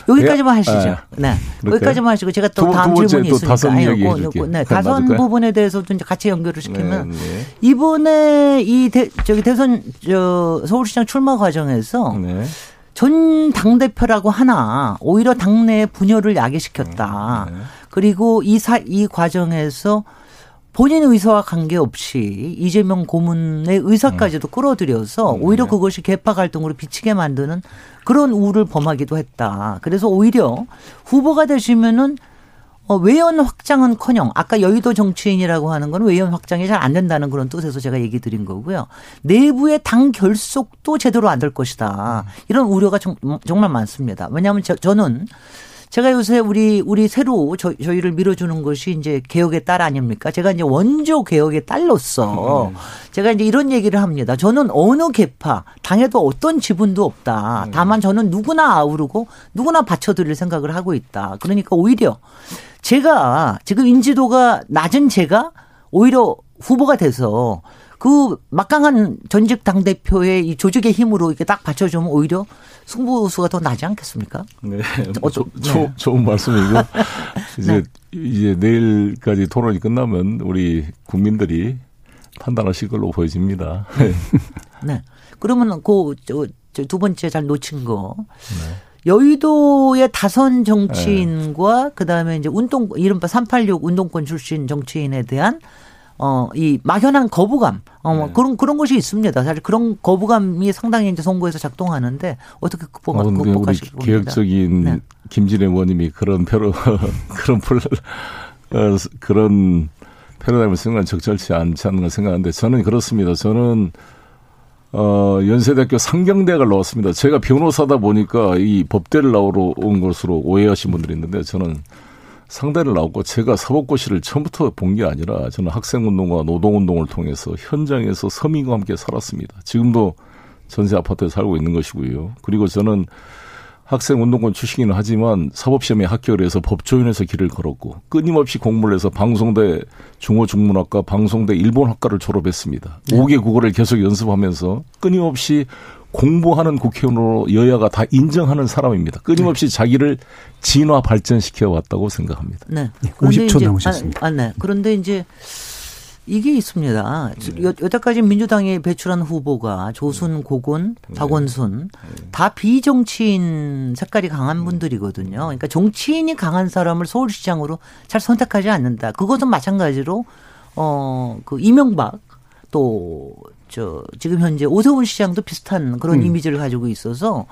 [0.07, 0.97] 여기까지만 하시죠.
[1.17, 1.33] 네.
[1.61, 1.71] 네.
[1.71, 3.47] 여기까지만 하시고 제가 또 두, 다음 두 질문이 있으니까.
[3.47, 4.63] 다선 아니, 요거, 요거, 네.
[4.63, 7.45] 다선 부분에 대해서도 이제 같이 연결을 시키면 네, 네.
[7.59, 12.45] 이번에 이 대, 저기 대선 저 서울시장 출마 과정에서 네.
[12.93, 17.47] 전 당대표라고 하나 오히려 당내 분열을 야기시켰다.
[17.49, 17.57] 네.
[17.89, 20.03] 그리고 이 사, 이 과정에서
[20.73, 24.51] 본인 의사와 관계없이 이재명 고문의 의사까지도 음.
[24.51, 27.61] 끌어들여서 오히려 그것이 개파 갈등으로 비치게 만드는
[28.05, 29.79] 그런 우를 범하기도 했다.
[29.81, 30.65] 그래서 오히려
[31.05, 32.17] 후보가 되시면은
[32.91, 37.79] 어, 외연 확장은커녕 아까 여의도 정치인이라고 하는 건 외연 확장이 잘 안 된다는 그런 뜻에서
[37.79, 38.87] 제가 얘기 드린 거고요.
[39.21, 42.25] 내부의 당 결속도 제대로 안 될 것이다.
[42.49, 44.27] 이런 우려가 정, 말 많습니다.
[44.31, 45.25] 왜냐하면 저, 저는
[45.91, 50.31] 제가 요새 우리 우리 새로 저, 저희를 밀어주는 것이 이제 개혁의 딸 아닙니까?
[50.31, 52.75] 제가 이제 원조 개혁의 딸로서 음.
[53.11, 54.37] 제가 이제 이런 얘기를 합니다.
[54.37, 57.65] 저는 어느 개파 당에도 어떤 지분도 없다.
[57.65, 57.71] 음.
[57.71, 61.35] 다만 저는 누구나 아우르고 누구나 받쳐드릴 생각을 하고 있다.
[61.41, 62.19] 그러니까 오히려
[62.81, 65.51] 제가 지금 인지도가 낮은 제가
[65.91, 67.61] 오히려 후보가 돼서
[68.01, 72.47] 그 막강한 전직 당 대표의 이 조직의 힘으로 이렇게 딱 받쳐주면 오히려
[72.85, 74.43] 승부수가 더 나지 않겠습니까?
[74.63, 74.79] 네.
[75.21, 75.93] 뭐 조, 조, 네.
[75.97, 76.79] 좋은 말씀이고
[77.59, 77.83] 이제 네.
[78.11, 81.77] 이제 내일까지 토론이 끝나면 우리 국민들이
[82.39, 83.85] 판단하실 걸로 보여집니다.
[83.99, 84.13] 네.
[84.83, 85.01] 네.
[85.37, 88.15] 그러면 그두 번째 잘 놓친 거.
[88.17, 88.75] 네.
[89.05, 91.89] 여의도의 다선 정치인과 네.
[91.93, 95.59] 그다음에 이제 운동 이른바 386 운동권 출신 정치인에 대한
[96.23, 98.33] 어, 이 막연한 거부감, 어, 뭐 네.
[98.33, 99.43] 그런, 그런 것이 있습니다.
[99.43, 104.05] 사실 그런 거부감이 상당히 이제 선거에서 작동하는데 어떻게 극복, 어, 극복하실 겁니다.
[104.05, 104.99] 개혁적인 네.
[105.31, 106.73] 김진애 의원님이 그런 표로,
[107.35, 109.89] 그런 풀, 어, 그런
[110.37, 113.33] 패러다임을 건 적절치 않지 않는 걸 생각하는데 저는 그렇습니다.
[113.33, 113.91] 저는
[114.93, 117.13] 어, 연세대학교 상경대학을 나왔습니다.
[117.13, 121.77] 제가 변호사다 보니까 이 법대를 나오러 온 것으로 오해하신 분들이 있는데 저는
[122.51, 128.97] 상대를 나왔고 제가 사법고시를 처음부터 본 게 아니라 저는 학생운동과 노동운동을 통해서 현장에서 서민과 함께
[128.97, 129.61] 살았습니다.
[129.63, 130.15] 지금도
[130.67, 132.33] 전세 아파트에 살고 있는 것이고요.
[132.41, 133.05] 그리고 저는
[133.85, 139.79] 학생 운동권 출신이긴 하지만 사법시험에 합격을 해서 법조인에서 길을 걸었고 끊임없이 공부를 해서 방송대
[140.19, 143.01] 중어중문학과 방송대 일본학과를 졸업했습니다.
[143.11, 143.17] 네.
[143.17, 145.65] 5개 국어를 계속 연습하면서 끊임없이
[146.11, 149.21] 공부하는 국회의원으로 여야가 다 인정하는 사람입니다.
[149.21, 149.75] 끊임없이 네.
[149.75, 150.17] 자기를
[150.59, 152.65] 진화 발전시켜 왔다고 생각합니다.
[152.69, 152.91] 네.
[153.17, 154.19] 50초 남으셨습니다.
[154.23, 154.53] 아, 아, 네.
[154.59, 155.25] 그런데 이제
[156.27, 157.33] 이게 있습니다.
[157.39, 157.63] 네.
[157.63, 160.43] 여, 여태까지 민주당이 배출한 후보가 조순, 네.
[160.43, 161.15] 고곤, 네.
[161.15, 162.27] 박원순 네.
[162.31, 164.65] 다 비정치인 색깔이 강한 네.
[164.65, 165.37] 분들이거든요.
[165.37, 169.13] 그러니까 정치인이 강한 사람을 서울시장으로 잘 선택하지 않는다.
[169.13, 170.25] 그것은 마찬가지로
[170.75, 172.19] 어 그 이명박
[172.71, 173.35] 또
[173.71, 176.25] 저 지금 현재 오세훈 시장도 비슷한 그런 음.
[176.25, 177.45] 이미지를 가지고 있어서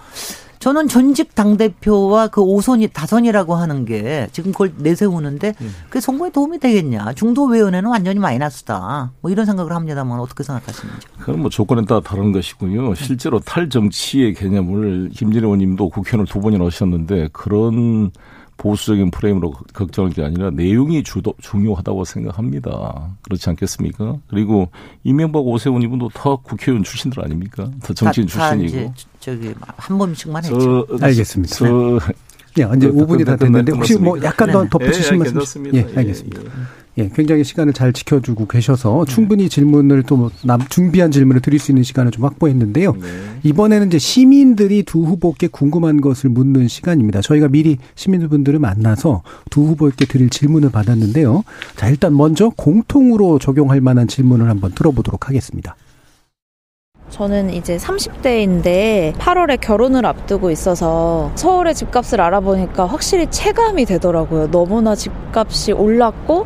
[0.60, 5.76] 저는 전직 당 대표와 그 오선이 다선이라고 하는 게 지금 그걸 내세우는데 음.
[5.88, 7.14] 그게 선거에 도움이 되겠냐.
[7.14, 9.14] 중도위원회는 완전히 마이너스다.
[9.22, 11.08] 뭐 이런 생각을 합니다만 어떻게 생각하시는지.
[11.18, 12.94] 그건 뭐 조건에 따라 다른 것이고요.
[12.96, 18.12] 실제로 탈 정치의 개념을 김진애 의원님도 국회의원을 두 번이나 하셨는데 그런
[18.60, 23.10] 보수적인 프레임으로 걱정할 게 아니라 내용이 주도, 중요하다고 생각합니다.
[23.24, 24.18] 그렇지 않겠습니까?
[24.30, 24.68] 그리고
[25.04, 27.72] 이명박 오세훈 이분도 다 국회의원 출신들 아닙니까?
[27.82, 28.90] 다 정치인 다, 출신이고.
[28.90, 30.60] 다 저기 한 번씩만 했죠.
[30.60, 31.56] 저, 알겠습니다.
[31.56, 32.00] 저,
[32.56, 35.74] 네, 이제 5분이 다 됐는데 혹시 뭐 약간 더 덧붙이실 네, 말씀?
[35.76, 36.42] 예, 알겠습니다.
[36.42, 36.50] 예, 예.
[37.00, 39.14] 예, 굉장히 시간을 잘 지켜주고 계셔서 네.
[39.14, 42.94] 충분히 질문을 또 남 준비한 질문을 드릴 수 있는 시간을 좀 확보했는데요.
[42.94, 43.08] 네.
[43.44, 47.22] 이번에는 이제 시민들이 두 후보께 궁금한 것을 묻는 시간입니다.
[47.22, 51.44] 저희가 미리 시민분들을 만나서 두 후보께 드릴 질문을 받았는데요.
[51.76, 55.76] 자, 일단 먼저 공통으로 적용할 만한 질문을 한번 들어보도록 하겠습니다.
[57.10, 64.52] 저는 이제 30대인데 8월에 결혼을 앞두고 있어서 서울의 집값을 알아보니까 확실히 체감이 되더라고요.
[64.52, 66.46] 너무나 집값이 올랐고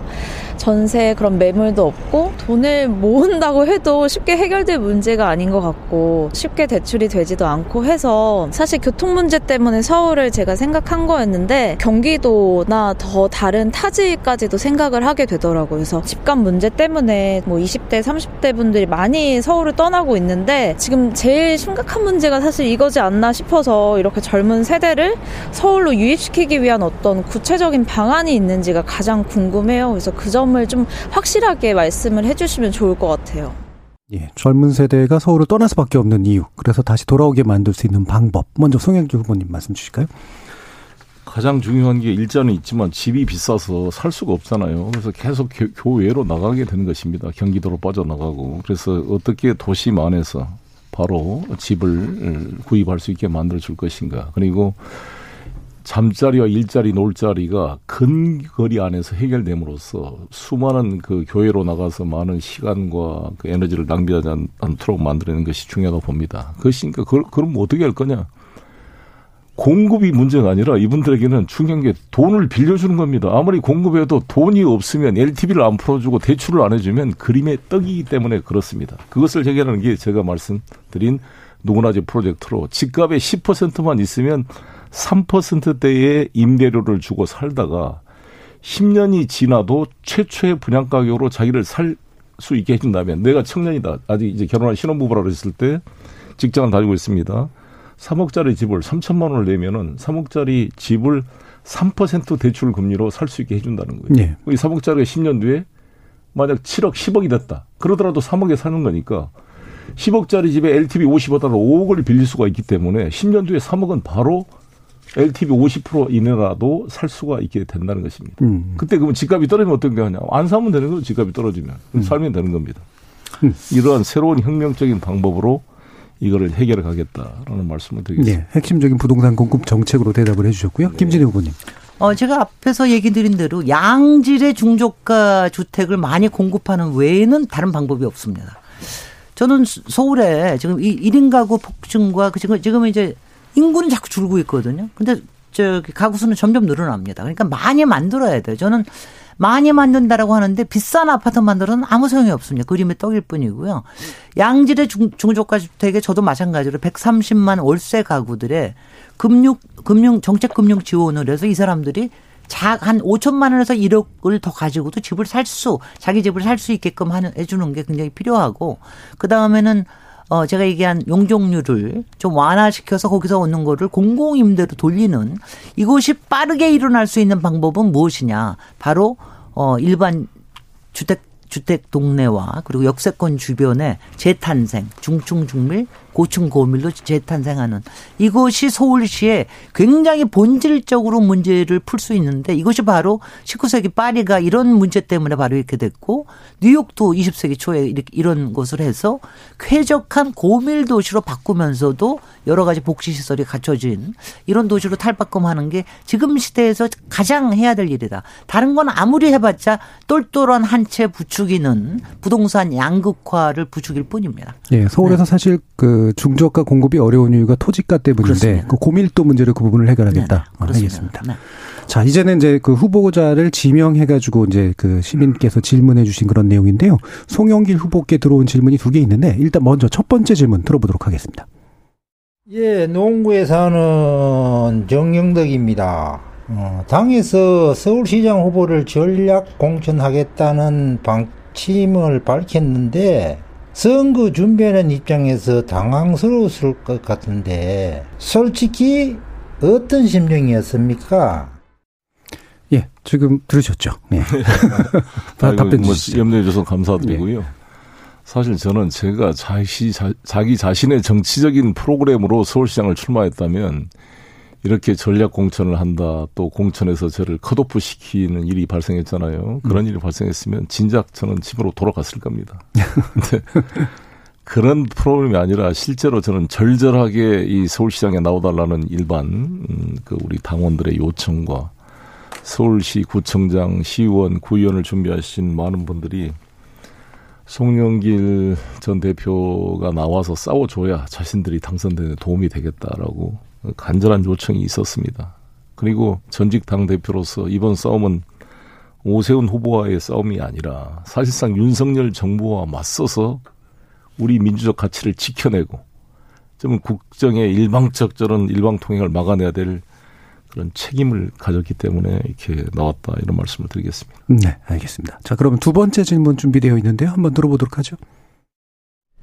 [0.58, 7.08] 전세 그런 매물도 없고 돈을 모은다고 해도 쉽게 해결될 문제가 아닌 것 같고 쉽게 대출이
[7.08, 14.58] 되지도 않고 해서 사실 교통 문제 때문에 서울을 제가 생각한 거였는데 경기도나 더 다른 타지까지도
[14.58, 15.80] 생각을 하게 되더라고요.
[15.80, 22.04] 그래서 집값 문제 때문에 뭐 20대, 30대 분들이 많이 서울을 떠나고 있는데 지금 제일 심각한
[22.04, 25.16] 문제가 사실 이거지 않나 싶어서 이렇게 젊은 세대를
[25.52, 29.90] 서울로 유입시키기 위한 어떤 구체적인 방안이 있는지가 가장 궁금해요.
[29.90, 33.54] 그래서 그점 을 좀 확실하게 말씀을 해주시면 좋을 것 같아요.
[34.14, 38.46] 예, 젊은 세대가 서울을 떠날 수밖에 없는 이유, 그래서 다시 돌아오게 만들 수 있는 방법.
[38.56, 40.08] 먼저 송영기 후보님 말씀 주실까요?
[41.26, 44.92] 가장 중요한 게 일자는 있지만 집이 비싸서 살 수가 없잖아요.
[44.92, 47.30] 그래서 계속 교 외로 나가게 되는 것입니다.
[47.36, 48.62] 경기도로 빠져나가고.
[48.64, 50.48] 그래서 어떻게 도심 안에서
[50.92, 54.30] 바로 집을 구입할 수 있게 만들어 줄 것인가.
[54.36, 54.76] 그리고
[55.84, 64.30] 잠자리와 일자리, 놀자리가 근거리 안에서 해결됨으로써 수많은 그 교회로 나가서 많은 시간과 그 에너지를 낭비하지
[64.60, 66.54] 않도록 만드는 것이 중요하다고 봅니다.
[66.58, 68.28] 그것이니까 그걸, 그럼 어떻게 할 거냐?
[69.56, 73.30] 공급이 문제가 아니라 이분들에게는 중요한 게 돈을 빌려주는 겁니다.
[73.32, 78.98] 아무리 공급해도 돈이 없으면 LTV를 안 풀어주고 대출을 안 해주면 그림의 떡이기 때문에 그렇습니다.
[79.10, 81.20] 그것을 해결하는 게 제가 말씀드린
[81.64, 84.46] 누구나제 프로젝트로 집값의 10%만 있으면
[84.94, 88.02] 3%대의 임대료를 주고 살다가
[88.62, 91.96] 10년이 지나도 최초의 분양 가격으로 자기를 살
[92.40, 94.00] 수 있게 해준다면 내가 청년이다.
[94.08, 95.80] 아직 이제 결혼한 신혼부부라 그랬을 때
[96.38, 97.50] 직장을 다니고 있습니다.
[97.98, 101.24] 3억짜리 집을 3천만 원을 내면은 3억짜리 집을
[101.64, 104.16] 3% 대출 금리로 살 수 있게 해준다는 거예요.
[104.16, 104.36] 네.
[104.52, 105.66] 이 3억짜리가 10년 뒤에
[106.34, 107.66] 만약 7억, 10억이 됐다.
[107.78, 109.30] 그러더라도 3억에 사는 거니까
[109.96, 114.46] 10억짜리 집에 LTV 50보다는 5억을 빌릴 수가 있기 때문에 10년 뒤에 3억은 바로
[115.16, 118.38] LTV 50% 이내라도 살 수가 있게 된다는 것입니다.
[118.42, 118.74] 음.
[118.78, 120.20] 그때 그러면 집값이 떨어지면 어떻게 하냐?
[120.32, 121.04] 안 사면 되는 거죠.
[121.04, 121.76] 집값이 떨어지면.
[121.96, 122.02] 음.
[122.02, 122.82] 살면 되는 겁니다.
[123.44, 123.54] 음.
[123.72, 125.62] 이러한 새로운 혁명적인 방법으로
[126.20, 128.44] 이거를 해결해 가겠다라는 말씀을 드리겠습니다.
[128.44, 130.90] 네, 핵심적인 부동산 공급 정책으로 대답을 해주셨고요.
[130.92, 130.98] 네.
[130.98, 131.52] 김진희 후보님.
[132.00, 138.60] 어, 제가 앞에서 얘기 드린 대로 양질의 중저가 주택을 많이 공급하는 외에는 다른 방법이 없습니다.
[139.36, 143.16] 저는 서울에 지금 이 1인 가구 폭증과 그 지금, 지금 이제
[143.56, 144.90] 인구는 자꾸 줄고 있거든요.
[144.96, 145.18] 근데
[145.52, 147.24] 저기 가구 수는 점점 늘어납니다.
[147.24, 148.58] 그러니까 많이 만들어야 돼요.
[148.58, 148.86] 저는
[149.38, 152.66] 많이 만든다라고 하는데 비싼 아파트 만들어는 아무 소용이 없습니다.
[152.66, 153.84] 그림의 떡일 뿐이고요.
[154.38, 158.76] 양질의 중, 중저가 주택에 저도 마찬가지로 130만 월세 가구들의
[159.18, 162.10] 금융 금융 정책 금융 지원을 해서 이 사람들이
[162.52, 167.32] 한 5천만 원에서 1억을 더 가지고도 집을 살 수, 자기 집을 살 수 있게끔 하는,
[167.38, 168.78] 해주는 게 굉장히 필요하고,
[169.18, 169.86] 그 다음에는
[170.34, 175.38] 어 제가 얘기한 용적률을 좀 완화시켜서 거기서 오는 거를 공공임대로 돌리는
[175.76, 178.58] 이것이 빠르게 일어날 수 있는 방법은 무엇이냐?
[178.80, 179.16] 바로
[179.54, 180.28] 어 일반
[180.92, 187.82] 주택 주택 동네와 그리고 역세권 주변에 재탄생, 중충 중밀, 고층 고밀로 재탄생하는
[188.20, 195.36] 이것이 서울시에 굉장히 본질적으로 문제를 풀 수 있는데 이것이 바로 19세기 파리가 이런 문제 때문에
[195.36, 196.28] 바로 이렇게 됐고
[196.62, 199.20] 뉴욕도 20세기 초에 이렇게 이런 것을 해서
[199.60, 204.14] 쾌적한 고밀 도시로 바꾸면서도 여러 가지 복지 시설이 갖춰진
[204.46, 208.24] 이런 도시로 탈바꿈하는 게 지금 시대에서 가장 해야 될 일이다.
[208.48, 214.54] 다른 건 아무리 해봤자 똘똘한 한 채 부추기는 부동산 양극화를 부추길 뿐입니다.
[214.74, 215.30] 예, 서울에서 네.
[215.30, 218.68] 사실 그 중저가 공급이 어려운 이유가 토지가 때문인데 그렇습니다.
[218.68, 220.36] 그 고밀도 문제를 그 부분을 해결하겠다.
[220.36, 220.74] 네, 네.
[220.74, 221.22] 알겠습니다.
[221.28, 221.34] 네.
[221.88, 226.98] 자, 이제는 이제 그 후보자를 지명해가지고 이제 그 시민께서 질문해 주신 그런 내용인데요.
[227.28, 231.48] 송영길 후보께 들어온 질문이 두 개 있는데 일단 먼저 첫 번째 질문 들어보도록 하겠습니다.
[232.52, 236.22] 예, 농구에 사는 정영덕입니다.
[236.50, 243.40] 어, 당에서 서울시장 후보를 전략 공천하겠다는 방침을 밝혔는데
[243.74, 249.18] 선거 준비하는 입장에서 당황스러웠을 것 같은데 솔직히
[249.62, 251.52] 어떤 심정이었습니까?
[252.74, 253.92] 예, 지금 들으셨죠?
[254.14, 254.24] 예.
[255.38, 257.40] 답변 뭐 염려해 주셔서 감사드리고요.
[257.40, 257.44] 예.
[258.24, 263.90] 사실 저는 제가 자시, 자, 자기 자신의 정치적인 프로그램으로 서울시장을 출마했다면
[264.64, 269.60] 이렇게 전략 공천을 한다 또 공천에서 저를 컷오프 시키는 일이 발생했잖아요.
[269.64, 269.90] 그런 음.
[269.90, 272.62] 일이 발생했으면 진작 저는 집으로 돌아갔을 겁니다.
[273.14, 273.44] 근데
[274.46, 281.72] 그런 프로그램이 아니라 실제로 저는 절절하게 이 서울시장에 나오달라는 일반 음, 그 우리 당원들의 요청과
[282.44, 286.32] 서울시 구청장, 시의원, 구의원을 준비하신 많은 분들이
[287.46, 293.38] 송영길 전 대표가 나와서 싸워줘야 자신들이 당선되는 도움이 되겠다라고
[293.78, 295.36] 간절한 요청이 있었습니다.
[295.76, 298.22] 그리고 전직 당 대표로서 이번 싸움은
[299.04, 303.42] 오세훈 후보와의 싸움이 아니라 사실상 윤석열 정부와 맞서서
[304.20, 305.80] 우리 민주적 가치를 지켜내고
[306.58, 309.82] 좀 국정의 일방적 저런 일방 통행을 막아내야 될
[310.50, 314.20] 그런 책임을 가졌기 때문에 이렇게 나왔다 이런 말씀을 드리겠습니다.
[314.28, 315.20] 네, 알겠습니다.
[315.24, 317.10] 자, 그러면 두 번째 질문 준비되어 있는데요.
[317.10, 317.98] 한번 들어보도록 하죠.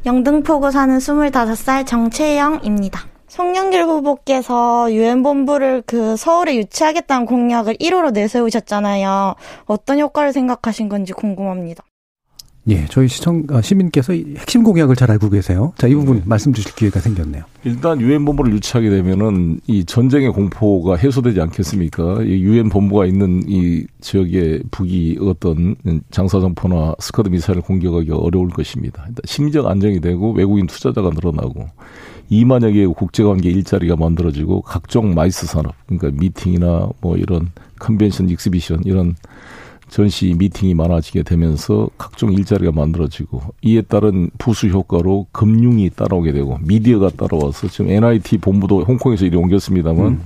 [0.05, 3.00] 영등포구 사는 25살 정채영입니다.
[3.31, 9.37] 송영길 후보께서 유엔 본부를 그 서울에 유치하겠다는 공약을 1호로 내세우셨잖아요.
[9.66, 11.85] 어떤 효과를 생각하신 건지 궁금합니다.
[12.69, 15.73] 예, 저희 시청 아, 시민께서 핵심 공약을 잘 알고 계세요.
[15.79, 16.23] 자, 이 부분 네.
[16.27, 17.45] 말씀 주실 기회가 생겼네요.
[17.62, 22.23] 일단 유엔 본부를 유치하게 되면은 이 전쟁의 공포가 해소되지 않겠습니까?
[22.23, 25.77] 이 유엔 본부가 있는 이 지역의 북이 어떤
[26.11, 29.05] 장사정포나 스커드 미사일을 공격하기가 어려울 것입니다.
[29.09, 31.66] 일단 심리적 안정이 되고 외국인 투자자가 늘어나고
[32.31, 39.16] 2만여 개의 국제관계 일자리가 만들어지고 각종 MICE 산업, 그러니까 미팅이나 뭐 이런 컨벤션, exhibition 이런
[39.88, 47.11] 전시 미팅이 많아지게 되면서 각종 일자리가 만들어지고 이에 따른 부수 효과로 금융이 따라오게 되고 미디어가
[47.16, 50.23] 따라와서 지금 NYT 본부도 홍콩에서 이리 옮겼습니다만 음.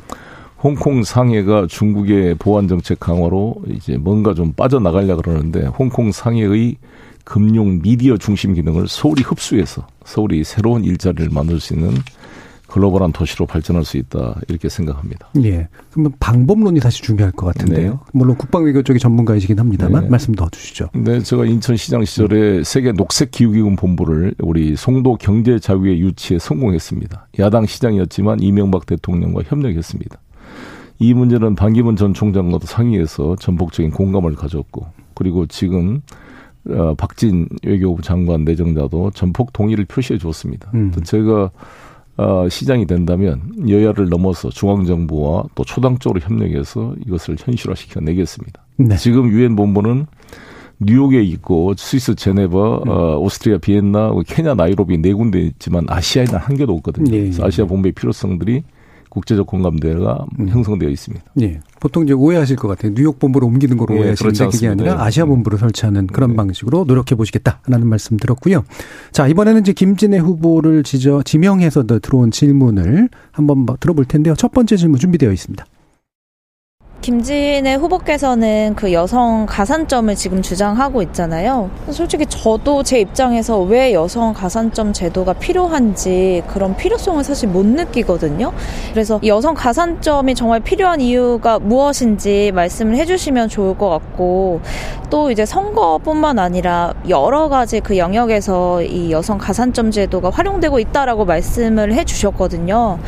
[0.62, 6.76] 홍콩 상해가 중국의 보안 정책 강화로 이제 뭔가 좀 빠져나가려 그러는데 홍콩 상해의
[7.24, 11.94] 금융 미디어 중심 기능을 서울이 흡수해서 서울이 새로운 일자리를 만들 수 있는
[12.66, 15.28] 글로벌한 도시로 발전할 수 있다 이렇게 생각합니다.
[15.44, 15.68] 예.
[15.90, 17.90] 그러면 방법론이 사실 중요할 것 같은데요.
[17.92, 17.98] 네.
[18.12, 20.08] 물론 국방외교 쪽의 전문가이시긴 합니다만 네.
[20.08, 20.88] 말씀 더 주시죠.
[20.94, 27.28] 네, 제가 인천시장 시절에 세계 녹색 기후기금 본부를 우리 송도 경제자유의 유치에 성공했습니다.
[27.38, 30.18] 야당 시장이었지만 이명박 대통령과 협력했습니다.
[30.98, 36.02] 이 문제는 반기문 전 총장과도 상의해서 전폭적인 공감을 가졌고 그리고 지금
[36.70, 40.70] 어, 박진 외교부 장관 내정자도 전폭 동의를 표시해 줬습니다.
[40.74, 40.92] 음.
[41.04, 41.50] 제가
[42.16, 48.62] 어, 시장이 된다면 여야를 넘어서 중앙정부와 또 초당적으로 협력해서 이것을 현실화시켜 내겠습니다.
[48.76, 48.96] 네.
[48.96, 50.06] 지금 유엔 본부는
[50.80, 52.88] 뉴욕에 있고 스위스 제네바, 음.
[52.88, 57.10] 어, 오스트리아 비엔나, 케냐 나이로비 네 군데 있지만 아시아에는 한 개도 없거든요.
[57.10, 57.20] 네.
[57.22, 58.62] 그래서 아시아 본부의 필요성들이
[59.14, 60.48] 국제적 공감대가 음.
[60.48, 61.24] 형성되어 있습니다.
[61.42, 61.60] 예.
[61.80, 62.92] 보통 이제 오해하실 것 같아요.
[62.94, 66.36] 뉴욕 본부로 옮기는 거로 예, 오해하시는데 그게 아니라 아시아 본부로 설치하는 그런 네.
[66.36, 68.64] 방식으로 노력해 보시겠다라는 말씀 들었고요.
[69.12, 74.34] 자 이번에는 이제 김진애 후보를 지저 지명해서 들어온 질문을 한번 들어볼 텐데요.
[74.34, 75.64] 첫 번째 질문 준비되어 있습니다.
[77.04, 81.68] 김진애 후보께서는 그 여성 가산점을 지금 주장하고 있잖아요.
[81.90, 88.54] 솔직히 저도 제 입장에서 왜 여성 가산점 제도가 필요한지 그런 필요성을 사실 못 느끼거든요.
[88.92, 94.62] 그래서 여성 가산점이 정말 필요한 이유가 무엇인지 말씀을 해주시면 좋을 것 같고
[95.10, 101.92] 또 이제 선거뿐만 아니라 여러 가지 그 영역에서 이 여성 가산점 제도가 활용되고 있다라고 말씀을
[101.92, 102.98] 해주셨거든요.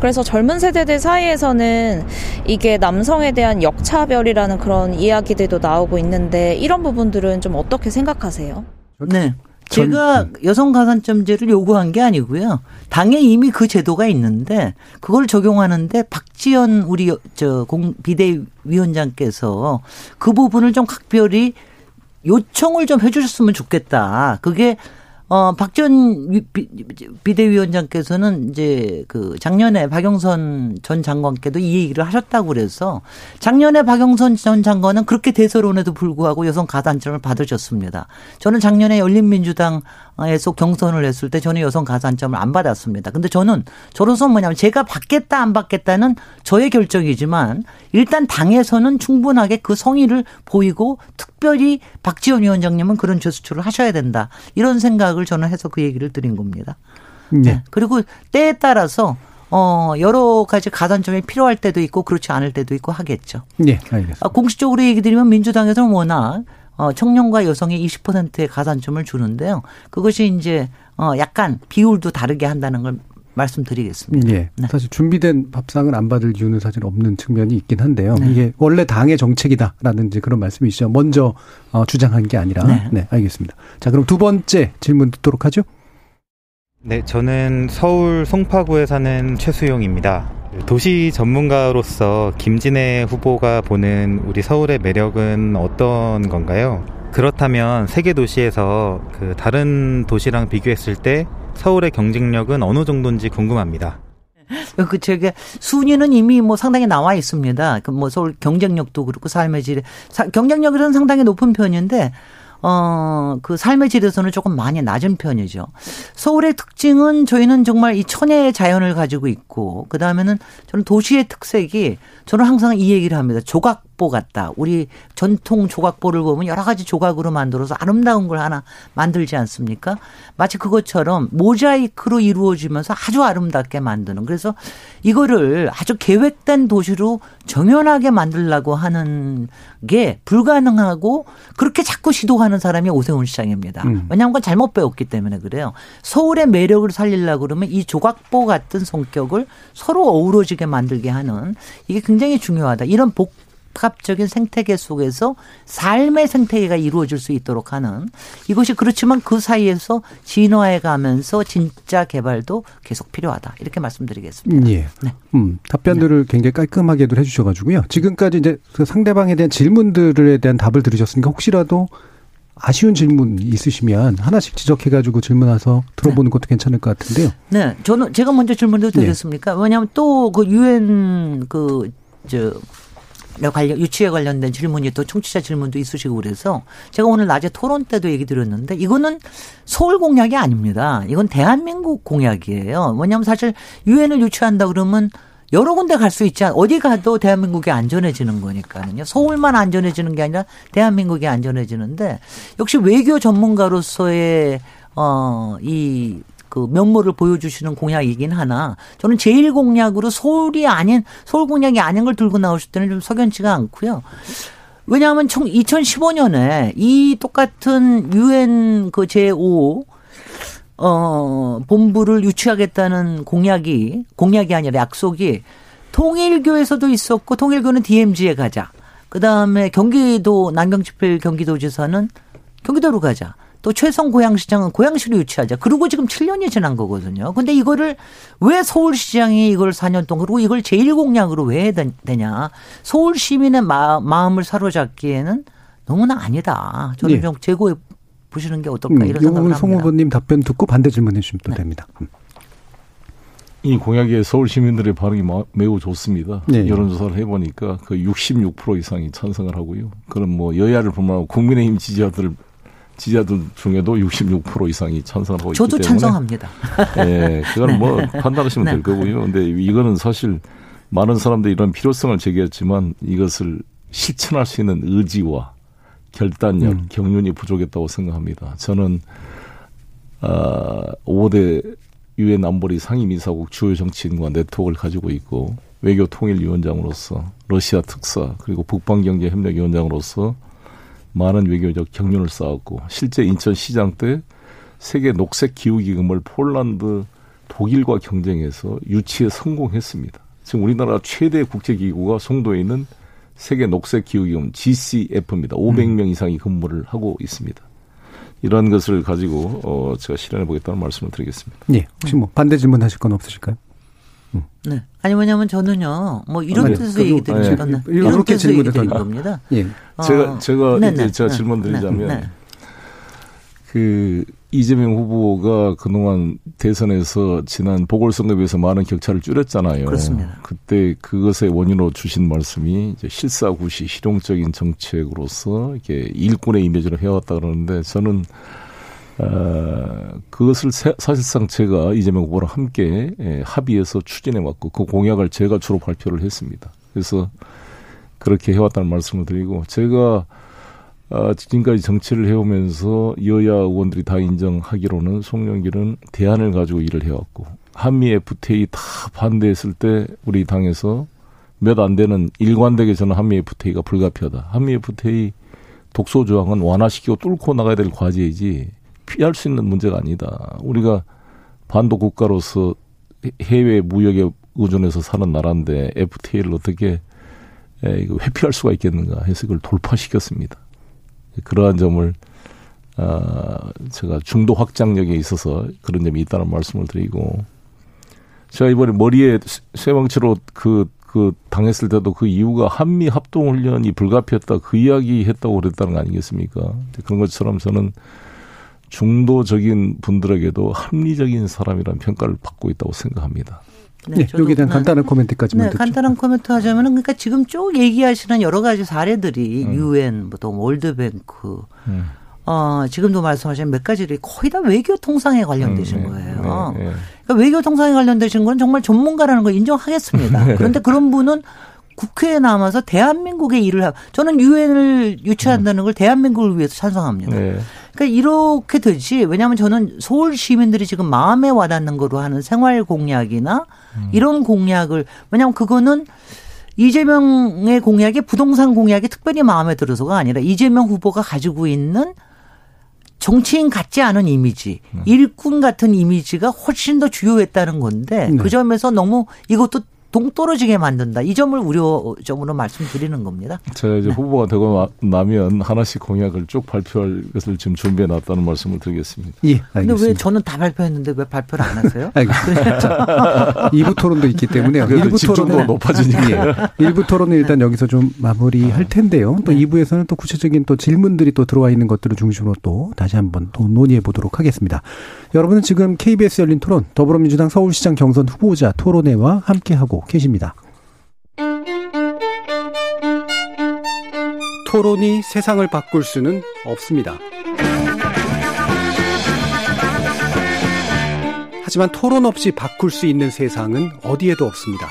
[0.00, 2.04] 그래서 젊은 세대들 사이에서는
[2.46, 8.64] 이게 남성에 대한 역차별이라는 그런 이야기들도 나오고 있는데 이런 부분들은 좀 어떻게 생각하세요?
[9.08, 9.34] 네.
[9.68, 12.60] 제가 여성 가산점제를 요구한 게 아니고요.
[12.88, 19.82] 당에 이미 그 제도가 있는데 그걸 적용하는데 박지원 우리 저 공 비대위원장께서
[20.18, 21.52] 그 부분을 좀 각별히
[22.26, 24.38] 요청을 좀 해주셨으면 좋겠다.
[24.40, 24.76] 그게
[25.28, 26.44] 어, 박전
[27.22, 33.02] 비대위원장께서는 이제 그 작년에 박영선 전 장관께도 이 얘기를 하셨다고 그래서
[33.38, 38.08] 작년에 박영선 전 장관은 그렇게 대서론에도 불구하고 여성 가산점을 받으셨습니다.
[38.38, 39.82] 저는 작년에 열린민주당
[40.26, 43.12] 에서 경선을 했을 때 저는 여성 가산점을 안 받았습니다.
[43.12, 50.24] 근데 저는 저로서 뭐냐면 제가 받겠다 안 받겠다는 저의 결정이지만 일단 당에서는 충분하게 그 성의를
[50.44, 54.28] 보이고 특별히 박지원 위원장님은 그런 제스처를 하셔야 된다.
[54.56, 56.76] 이런 생각을 저는 해서 그 얘기를 드린 겁니다.
[57.30, 57.40] 네.
[57.40, 57.62] 네.
[57.70, 58.02] 그리고
[58.32, 59.16] 때에 따라서
[59.50, 63.42] 어, 여러 가지 가산점이 필요할 때도 있고 그렇지 않을 때도 있고 하겠죠.
[63.56, 64.18] 네, 알겠습니다.
[64.20, 66.42] 아, 공식적으로 얘기 드리면 민주당에서는 워낙
[66.78, 69.62] 어, 청년과 여성의 20%의 가산점을 주는데요.
[69.90, 72.98] 그것이 이제 어, 약간 비율도 다르게 한다는 걸
[73.34, 74.28] 말씀드리겠습니다.
[74.30, 74.50] 예.
[74.56, 74.68] 네.
[74.68, 78.16] 사실 준비된 밥상을 안 받을 이유는 사실 없는 측면이 있긴 한데요.
[78.16, 78.30] 네.
[78.30, 80.88] 이게 원래 당의 정책이다라는 이제 그런 말씀이시죠.
[80.88, 81.34] 먼저
[81.70, 82.64] 어, 주장한 게 아니라.
[82.64, 82.88] 네.
[82.90, 83.54] 네, 알겠습니다.
[83.80, 85.62] 자, 그럼 두 번째 질문 듣도록 하죠.
[86.80, 90.30] 네, 저는 서울 송파구에 사는 최수용입니다.
[90.66, 96.84] 도시 전문가로서 김진애 후보가 보는 우리 서울의 매력은 어떤 건가요?
[97.12, 104.00] 그렇다면 세계 도시에서 그 다른 도시랑 비교했을 때 서울의 경쟁력은 어느 정도인지 궁금합니다.
[104.88, 107.80] 그 제가 순위는 이미 뭐 상당히 나와 있습니다.
[107.80, 109.82] 그 뭐 서울 경쟁력도 그렇고 삶의 질
[110.32, 112.12] 경쟁력은 상당히 높은 편인데
[112.60, 115.66] 어, 그 삶의 질에서는 조금 많이 낮은 편이죠.
[116.14, 122.44] 서울의 특징은 저희는 정말 이 천혜의 자연을 가지고 있고, 그 다음에는 저는 도시의 특색이 저는
[122.44, 123.40] 항상 이 얘기를 합니다.
[123.40, 124.50] 조각보 같다.
[124.56, 129.96] 우리 전통 조각보를 보면 여러 가지 조각으로 만들어서 아름다운 걸 하나 만들지 않습니까?
[130.36, 134.26] 마치 그것처럼 모자이크로 이루어지면서 아주 아름답게 만드는.
[134.26, 134.54] 그래서
[135.02, 139.48] 이거를 아주 계획된 도시로 정연하게 만들려고 하는
[139.86, 141.24] 게 불가능하고
[141.56, 143.82] 그렇게 자꾸 시도 하는 사람이 오세훈 시장입니다.
[143.84, 144.06] 음.
[144.08, 145.74] 왜냐하면 그건 잘못 배웠기 때문에 그래요.
[146.02, 151.54] 서울의 매력을 살리려고 그러면 이 조각보 같은 성격을 서로 어우러지게 만들게 하는
[151.86, 152.86] 이게 굉장히 중요하다.
[152.86, 153.32] 이런 복
[153.78, 155.36] 복합적인 생태계 속에서
[155.66, 158.08] 삶의 생태계가 이루어질 수 있도록 하는
[158.48, 163.54] 이것이 그렇지만 그 사이에서 진화해 가면서 진짜 개발도 계속 필요하다.
[163.60, 164.68] 이렇게 말씀드리겠습니다.
[164.70, 164.88] 예.
[165.02, 165.14] 네.
[165.34, 166.26] 음, 답변들을 네.
[166.28, 167.82] 굉장히 깔끔하게도 해 주셔가지고요.
[167.88, 171.88] 지금까지 이제 그 상대방에 대한 질문들에 대한 답을 들으셨으니까 혹시라도
[172.60, 176.32] 아쉬운 질문 있으시면 하나씩 지적해가지고 질문해서 들어보는 네.
[176.32, 177.30] 것도 괜찮을 것 같은데요.
[177.50, 179.54] 네, 저는 제가 먼저 질문도 드렸습니까?
[179.54, 179.62] 네.
[179.62, 182.54] 왜냐하면 또 그 유엔 그저
[183.52, 188.26] 관련 유치에 관련된 질문이 또 청취자 질문도 있으시고 그래서 제가 오늘 낮에 토론 때도 얘기
[188.26, 189.20] 드렸는데 이거는
[189.64, 191.04] 서울 공약이 아닙니다.
[191.08, 192.94] 이건 대한민국 공약이에요.
[192.94, 193.54] 뭐냐면 사실
[193.86, 195.10] 유엔을 유치한다 그러면
[195.52, 199.04] 여러 군데 갈 수 있지 않, 어디 가도 대한민국이 안전해지는 거니까는요.
[199.04, 202.18] 서울만 안전해지는 게 아니라 대한민국이 안전해지는데
[202.60, 204.60] 역시 외교 전문가로서의
[204.96, 212.04] 어, 이 그 면모를 보여주시는 공약이긴 하나 저는 제일 공약으로 서울이 아닌 서울 공약이 아닌
[212.04, 214.02] 걸 들고 나오실 때는 좀 석연치가 않고요.
[214.86, 219.84] 왜냐하면 2015년에 이 똑같은 유엔 그 제5
[220.78, 225.42] 어 본부를 유치하겠다는 공약이 공약이 아니라 약속이
[225.92, 228.70] 통일교에서도 있었고 통일교는 DMZ에 가자.
[229.08, 232.08] 그다음에 경기도 남경집회 경기도지사는
[232.62, 233.34] 경기도로 가자.
[233.60, 235.56] 또 최성 고양시장은 고양시로 유치하자.
[235.56, 237.32] 그리고 지금 7년이 지난 거거든요.
[237.32, 237.96] 근데 이거를
[238.40, 241.72] 왜 서울시장이 이걸 4년 동안 그리고 이걸 제1공약으로 왜
[242.04, 242.50] 되냐.
[242.82, 245.44] 서울 시민의 마, 음을 사로잡기에는
[245.86, 246.92] 너무나 아니다.
[246.98, 247.20] 저는 네.
[247.20, 247.74] 좀 재고해
[248.30, 249.58] 보시는 게 어떨까 이런 음, 생각을 합니다.
[249.58, 251.56] 송 후보님 답변 듣고 반대 질문해 주시면 또 네.
[251.58, 251.86] 됩니다.
[252.00, 252.08] 음.
[253.64, 255.22] 이 공약에 서울 시민들의 반응이
[255.52, 256.42] 매우 좋습니다.
[256.46, 256.68] 네.
[256.68, 259.90] 여론조사를 해보니까 그 66% 이상이 찬성을 하고요.
[260.08, 262.34] 그럼 뭐 여야를 불문하고 국민의힘 지지자들
[262.96, 266.48] 지지자들 중에도 66% 이상이 찬성하고 있기 때문에 저도 찬성합니다.
[266.98, 267.78] 예, 그건 네.
[267.78, 268.70] 뭐 판단하시면 네.
[268.72, 269.22] 될 거고요.
[269.22, 270.40] 근데 이거는 사실
[270.90, 273.60] 많은 사람들이 이런 필요성을 제기했지만 이것을
[273.90, 275.52] 실천할 수 있는 의지와
[276.12, 276.86] 결단력, 음.
[276.88, 278.54] 경륜이 부족했다고 생각합니다.
[278.56, 279.00] 저는
[280.20, 281.76] 아, 5대
[282.18, 290.34] 유엔 안보리 상임이사국 주요 정치인과 네트워크를 가지고 있고 외교 통일위원장으로서 러시아 특사 그리고 북방경제협력위원장으로서
[291.12, 294.20] 많은 외교적 경륜을 쌓았고 실제 인천시장 때
[294.78, 297.04] 세계 녹색 기후 기금을 폴란드,
[297.48, 300.18] 독일과 경쟁해서 유치에 성공했습니다.
[300.44, 302.86] 지금 우리나라 최대 국제 기구가 송도에 있는
[303.38, 305.56] 세계 녹색 기후 기금 GCF입니다.
[305.56, 306.06] 500명 음.
[306.06, 307.62] 이상이 근무를 하고 있습니다.
[308.42, 311.64] 이런 것을 가지고 어 제가 실현해 보겠다는 말씀을 드리겠습니다.
[311.72, 311.86] 예.
[312.02, 313.56] 혹시 뭐 반대 질문하실 건 없으실까요?
[314.34, 314.42] 음.
[314.66, 314.82] 네.
[315.02, 316.24] 아니 뭐냐면 저는요.
[316.28, 316.74] 뭐 이런 아, 네.
[316.74, 317.82] 뜻에서 얘기 드리는 건 네.
[317.86, 319.40] 이런 뜻에서 얘기 드리는 겁니다.
[319.52, 319.66] 예.
[319.96, 320.02] 어.
[320.02, 321.04] 제가 제가 네네.
[321.04, 321.36] 이제 제가 네.
[321.36, 322.28] 질문 드리자면 네.
[323.68, 329.84] 그 이재명 후보가 그동안 대선에서 지난 보궐선거에 비해서 많은 격차를 줄였잖아요.
[329.84, 330.38] 그렇습니다.
[330.42, 338.24] 그때 그것의 원인으로 주신 말씀이 이제 실사구시 실용적인 정책으로서 이게 일꾼의 이미지를 해왔다 그러는데 저는
[339.18, 345.78] 어, 그것을 사실상 제가 이재명 후보랑 함께 예, 합의해서 추진해 왔고 그 공약을 제가 주로
[345.78, 346.72] 발표를 했습니다.
[346.92, 347.28] 그래서
[348.18, 350.24] 그렇게 해왔다는 말씀을 드리고 제가
[351.10, 358.66] 아, 지금까지 정치를 해오면서 여야 의원들이 다 인정하기로는 송영길은 대안을 가지고 일을 해왔고 한미 FTA
[358.70, 358.80] 다
[359.14, 361.06] 반대했을 때 우리 당에서
[361.60, 364.48] 몇 안 되는 일관되게 저는 한미 FTA가 불가피하다.
[364.50, 365.32] 한미 FTA
[365.94, 368.70] 독소 조항은 완화시키고 뚫고 나가야 될 과제이지
[369.06, 370.56] 피할 수 있는 문제가 아니다.
[370.62, 371.02] 우리가
[371.66, 372.74] 반도 국가로서
[373.42, 377.00] 해외 무역에 의존해서 사는 나라인데 FTA를 어떻게
[377.82, 380.58] 회피할 수가 있겠는가 해서 그걸 돌파시켰습니다.
[381.44, 382.14] 그러한 점을
[382.96, 387.44] 아, 제가 중도 확장력에 있어서 그런 점이 있다는 말씀을 드리고
[388.50, 389.38] 제가 이번에 머리에
[389.74, 396.00] 쇠망치로 그, 그 당했을 때도 그 이유가 한미 합동훈련이 불가피했다 그 이야기 했다고 그랬다는 거
[396.00, 396.72] 아니겠습니까?
[397.04, 397.92] 그런 것처럼 저는
[398.88, 403.60] 중도적인 분들에게도 합리적인 사람이라는 평가를 받고 있다고 생각합니다.
[404.06, 405.78] 네, 네 여기에 대한 간단한 코멘트까지만 네, 듣죠.
[405.78, 409.74] 간단한 코멘트 하자면은 그러니까 지금 쭉 얘기하시는 여러 가지 사례들이 음.
[409.74, 410.30] 유엔, 음.
[410.40, 412.06] 또 월드뱅크, 음.
[412.46, 416.74] 어, 지금도 말씀하신 몇 가지들이 거의 다 외교 통상에 관련되신 음, 네, 거예요.
[416.76, 416.92] 네, 네.
[417.24, 420.44] 그러니까 외교 통상에 관련되신 건 정말 전문가라는 걸 인정하겠습니다.
[420.46, 420.54] 네.
[420.56, 421.42] 그런데 그런 분은
[421.96, 427.36] 국회에 남아서 대한민국의 일을 하, 저는 유엔을 유치한다는 걸 대한민국을 위해서 찬성합니다.
[427.98, 428.04] 네.
[428.04, 429.24] 그러니까 이렇게 되지.
[429.24, 434.10] 왜냐하면 저는 서울 시민들이 지금 마음에 와닿는 거로 하는 생활 공약이나 음.
[434.12, 436.06] 이런 공약을 왜냐하면 그거는
[436.76, 442.14] 이재명의 공약이 부동산 공약이 특별히 마음에 들어서가 아니라 이재명 후보가 가지고 있는
[443.18, 445.02] 정치인 같지 않은 이미지, 음.
[445.04, 448.36] 일꾼 같은 이미지가 훨씬 더 주요했다는 건데 네.
[448.36, 449.80] 그 점에서 너무 이것도
[450.10, 451.20] 동떨어지게 만든다.
[451.22, 453.60] 이 점을 우려점으로 말씀드리는 겁니다.
[453.74, 458.78] 제가 이제 후보가 되고 나- 나면 하나씩 공약을 쭉 발표할 것을 지금 준비해 놨다는 말씀을
[458.78, 459.34] 드리겠습니다.
[459.44, 460.06] 예, 근데 알겠습니다.
[460.06, 462.10] 왜 저는 다 발표했는데 왜 발표를 안 하세요?
[462.14, 463.70] 알겠습니다.
[463.72, 464.86] 2부 토론도 있기 때문에요.
[464.86, 466.30] 일부 집중도가 토론은- 높아지니까.
[466.30, 466.54] 예.
[466.78, 469.36] 일부 토론은 일단 여기서 좀 마무리할 텐데요.
[469.44, 469.58] 또 네.
[469.66, 474.00] 2부에서는 또 구체적인 또 질문들이 또 들어와 있는 것들을 중심으로 또 다시 한번 또 논의해
[474.00, 474.82] 보도록 하겠습니다.
[475.34, 480.54] 여러분은 지금 KBS 열린 토론 더불어민주당 서울시장 경선 후보자 토론회와 함께하고 계십니다.
[484.66, 487.18] 토론이 세상을 바꿀 수는 없습니다.
[491.64, 494.88] 하지만 토론 없이 바꿀 수 있는 세상은 어디에도 없습니다.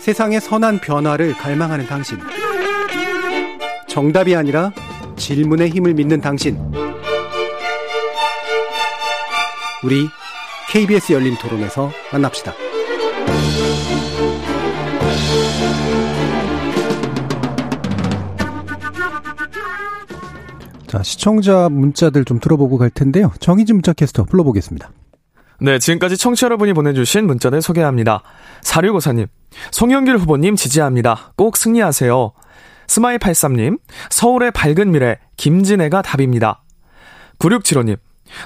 [0.00, 2.18] 세상의 선한 변화를 갈망하는 당신.
[3.88, 4.72] 정답이 아니라
[5.16, 6.56] 질문의 힘을 믿는 당신.
[9.84, 10.08] 우리
[10.70, 12.52] KBS 열린 토론에서 만납시다.
[20.88, 23.30] 자, 시청자 문자들 좀 들어보고 갈 텐데요.
[23.40, 24.90] 정희진 문자 캐스터 불러보겠습니다.
[25.60, 28.22] 네, 지금까지 청취자 여러분이 보내주신 문자들 소개합니다.
[28.62, 29.28] 4654님,
[29.70, 31.32] 송영길 후보님 지지합니다.
[31.36, 32.32] 꼭 승리하세요.
[32.86, 33.78] 스마일83님,
[34.10, 36.62] 서울의 밝은 미래, 김진애가 답입니다.
[37.38, 37.98] 9675님,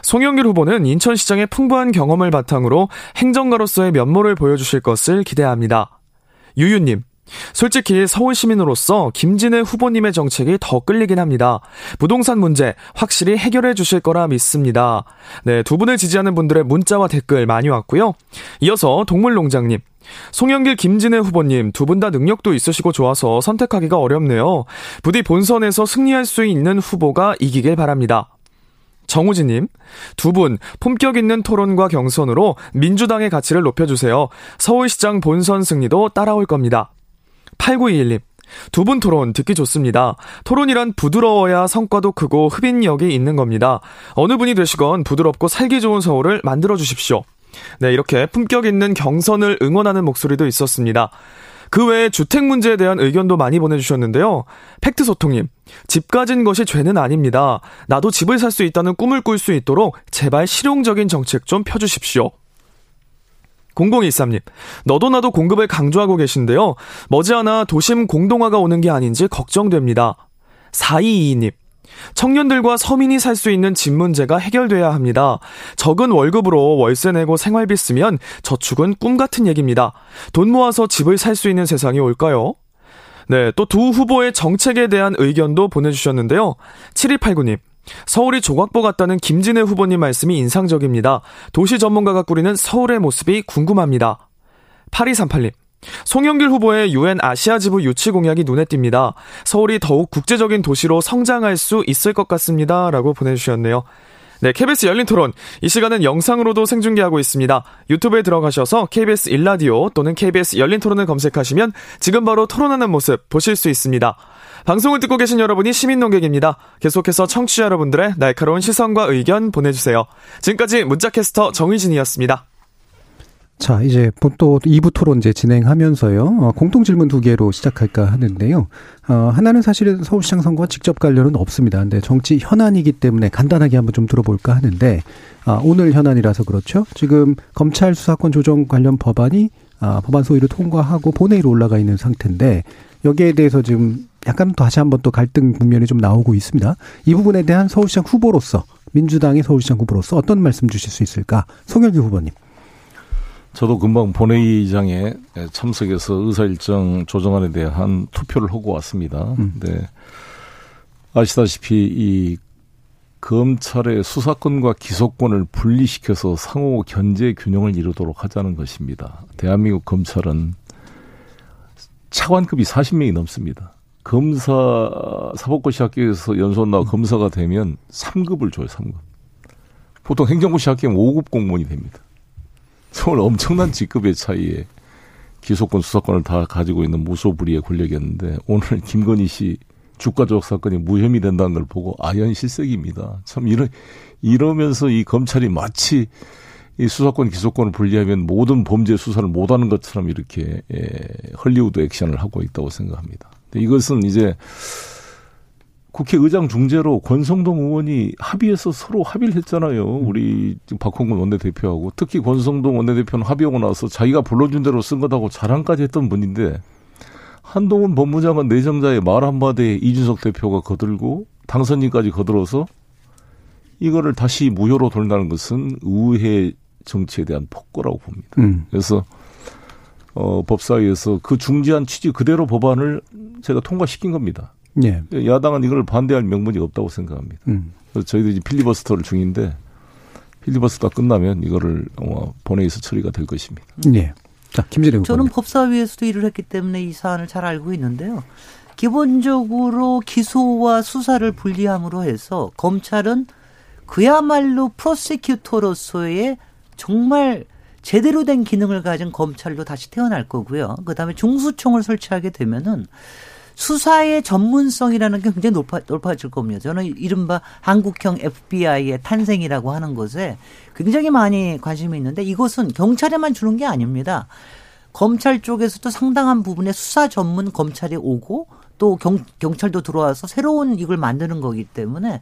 [0.02, 5.98] 송영길 후보는 인천시장의 풍부한 경험을 바탕으로 행정가로서의 면모를 보여주실 것을 기대합니다.
[6.56, 7.02] 유유님,
[7.54, 11.60] 솔직히 서울 시민으로서 김진애 후보님의 정책이 더 끌리긴 합니다.
[11.98, 15.04] 부동산 문제 확실히 해결해 주실 거라 믿습니다.
[15.44, 18.12] 네, 두 분을 지지하는 분들의 문자와 댓글 많이 왔고요.
[18.60, 19.78] 이어서 동물농장님.
[20.32, 24.64] 송영길 김진애 후보님 두 분 다 능력도 있으시고 좋아서 선택하기가 어렵네요.
[25.04, 28.31] 부디 본선에서 승리할 수 있는 후보가 이기길 바랍니다.
[29.12, 29.68] 정우진님,
[30.16, 34.28] 두 분 품격 있는 토론과 경선으로 민주당의 가치를 높여주세요.
[34.56, 36.92] 서울시장 본선 승리도 따라올 겁니다.
[37.58, 38.20] 8921님,
[38.72, 40.16] 두 분 토론 듣기 좋습니다.
[40.44, 43.80] 토론이란 부드러워야 성과도 크고 흡인력이 있는 겁니다.
[44.14, 47.22] 어느 분이 되시건 부드럽고 살기 좋은 서울을 만들어 주십시오.
[47.80, 51.10] 네, 이렇게 품격 있는 경선을 응원하는 목소리도 있었습니다.
[51.72, 54.44] 그 외에 주택 문제에 대한 의견도 많이 보내주셨는데요.
[54.82, 55.48] 팩트 소통님,
[55.86, 57.60] 집 가진 것이 죄는 아닙니다.
[57.88, 62.30] 나도 집을 살 수 있다는 꿈을 꿀 수 있도록 제발 실용적인 정책 좀 펴주십시오.
[63.74, 64.42] 0013님,
[64.84, 66.74] 너도 나도 공급을 강조하고 계신데요.
[67.08, 70.28] 머지않아 도심 공동화가 오는 게 아닌지 걱정됩니다.
[70.72, 71.52] 4222님,
[72.14, 75.38] 청년들과 서민이 살 수 있는 집 문제가 해결돼야 합니다.
[75.76, 79.92] 적은 월급으로 월세 내고 생활비 쓰면 저축은 꿈 같은 얘기입니다.
[80.32, 82.54] 돈 모아서 집을 살 수 있는 세상이 올까요?
[83.28, 86.56] 네, 또 두 후보의 정책에 대한 의견도 보내주셨는데요.
[86.94, 87.58] 7289님,
[88.06, 91.20] 서울이 조각보 같다는 김진애 후보님 말씀이 인상적입니다.
[91.52, 94.28] 도시 전문가가 꾸리는 서울의 모습이 궁금합니다.
[94.90, 95.52] 8238님.
[96.04, 99.14] 송영길 후보의 유엔 아시아 지부 유치 공약이 눈에 띕니다.
[99.44, 102.90] 서울이 더욱 국제적인 도시로 성장할 수 있을 것 같습니다.
[102.90, 103.84] 라고 보내주셨네요.
[104.42, 105.32] 네, KBS 열린 토론.
[105.60, 107.62] 이 시간은 영상으로도 생중계하고 있습니다.
[107.90, 113.70] 유튜브에 들어가셔서 KBS 일라디오 또는 KBS 열린 토론을 검색하시면 지금 바로 토론하는 모습 보실 수
[113.70, 114.16] 있습니다.
[114.64, 116.56] 방송을 듣고 계신 여러분이 시민 농객입니다.
[116.80, 120.06] 계속해서 청취자 여러분들의 날카로운 시선과 의견 보내주세요.
[120.40, 122.46] 지금까지 문자캐스터 정의진이었습니다.
[123.58, 126.24] 자, 이제 또 2부 토론 이제 진행하면서요.
[126.40, 128.66] 어, 공통 질문 두 개로 시작할까 하는데요.
[129.08, 131.78] 어, 하나는 사실은 서울시장 선거와 직접 관련은 없습니다.
[131.78, 135.02] 근데 정치 현안이기 때문에 간단하게 한번 좀 들어볼까 하는데,
[135.44, 136.86] 아, 오늘 현안이라서 그렇죠.
[136.94, 142.64] 지금 검찰 수사권 조정 관련 법안이 아, 법안 소위를 통과하고 본회의로 올라가 있는 상태인데,
[143.04, 146.76] 여기에 대해서 지금 약간 다시 한번 또 갈등 국면이 좀 나오고 있습니다.
[147.06, 151.46] 이 부분에 대한 서울시장 후보로서, 민주당의 서울시장 후보로서 어떤 말씀 주실 수 있을까?
[151.66, 152.30] 송영기 후보님.
[153.52, 155.14] 저도 금방 본회의장에
[155.52, 159.34] 참석해서 의사일정 조정안에 대한 투표를 하고 왔습니다.
[159.38, 159.54] 음.
[159.60, 159.88] 네.
[161.14, 162.36] 아시다시피 이
[163.20, 169.22] 검찰의 수사권과 기소권을 분리시켜서 상호 견제 균형을 이루도록 하자는 것입니다.
[169.36, 170.54] 대한민국 검찰은
[172.10, 173.74] 차관급이 40명이 넘습니다.
[174.02, 174.52] 검사
[175.36, 178.94] 사법고 시 학교에서 연수원 나와 검사가 되면 3급을 줘요, 3급.
[180.02, 182.00] 보통 행정고 시 학교면 5급 공무원이 됩니다.
[182.92, 184.66] 정말 엄청난 직급의 차이에
[185.40, 189.58] 기소권, 수사권을 다 가지고 있는 무소불위의 권력이었는데 오늘 김건희 씨
[189.98, 193.20] 주가 조작 사건이 무혐의 된다는 걸 보고 아연 실색입니다.
[193.24, 193.66] 참 이러
[194.20, 196.06] 이러면서 이 검찰이 마치
[196.78, 200.88] 이 수사권 기소권을 분리하면 모든 범죄 수사를 못하는 것처럼 이렇게 예,
[201.44, 203.30] 헐리우드 액션을 하고 있다고 생각합니다.
[203.54, 204.34] 이것은 이제
[205.92, 209.84] 국회의장 중재로 권성동 의원이 합의해서 서로 합의를 했잖아요.
[209.84, 215.82] 우리 지금 박홍근 원내대표하고 특히 권성동 원내대표는 합의하고 나서 자기가 불러준 대로 쓴 것하고 자랑까지
[215.82, 216.60] 했던 분인데
[217.42, 222.66] 한동훈 법무장관 내정자의 말 한마디에 이준석 대표가 거들고 당선인까지 거들어서
[223.78, 226.52] 이거를 다시 무효로 돌린다는 것은 의회
[226.86, 228.28] 정치에 대한 폭거라고 봅니다.
[228.38, 228.64] 음.
[228.70, 229.04] 그래서
[230.14, 233.02] 어, 법사위에서 그 중지한 취지 그대로 법안을
[233.42, 234.54] 제가 통과시킨 겁니다.
[234.84, 235.02] 예.
[235.12, 237.40] 야당은 이걸 반대할 명분이 없다고 생각합니다.
[237.48, 237.72] 음.
[237.92, 239.54] 그래서 저희들이 필리버스터를 중인데
[240.42, 243.66] 필리버스터가 끝나면 이거를 어, 본회의에서 처리가 될 것입니다.
[243.94, 244.14] 예.
[244.50, 248.22] 자, 김진애 저는 법사위에서도 일을 했기 때문에 이 사안을 잘 알고 있는데요.
[248.76, 253.26] 기본적으로 기소와 수사를 분리함으로 해서 검찰은
[253.86, 256.38] 그야말로 프로세큐터로서의
[256.76, 257.44] 정말
[257.82, 260.76] 제대로 된 기능을 가진 검찰로 다시 태어날 거고요.
[260.84, 262.86] 그다음에 중수총을 설치하게 되면은
[263.54, 266.60] 수사의 전문성이라는 게 굉장히 높아, 높아질 겁니다.
[266.60, 270.38] 저는 이른바 한국형 FBI의 탄생이라고 하는 것에
[270.74, 274.26] 굉장히 많이 관심이 있는데 이것은 경찰에만 주는 게 아닙니다.
[274.92, 278.46] 검찰 쪽에서도 상당한 부분의 수사 전문 검찰이 오고
[278.78, 282.20] 또 경, 경찰도 들어와서 새로운 이걸 만드는 거기 때문에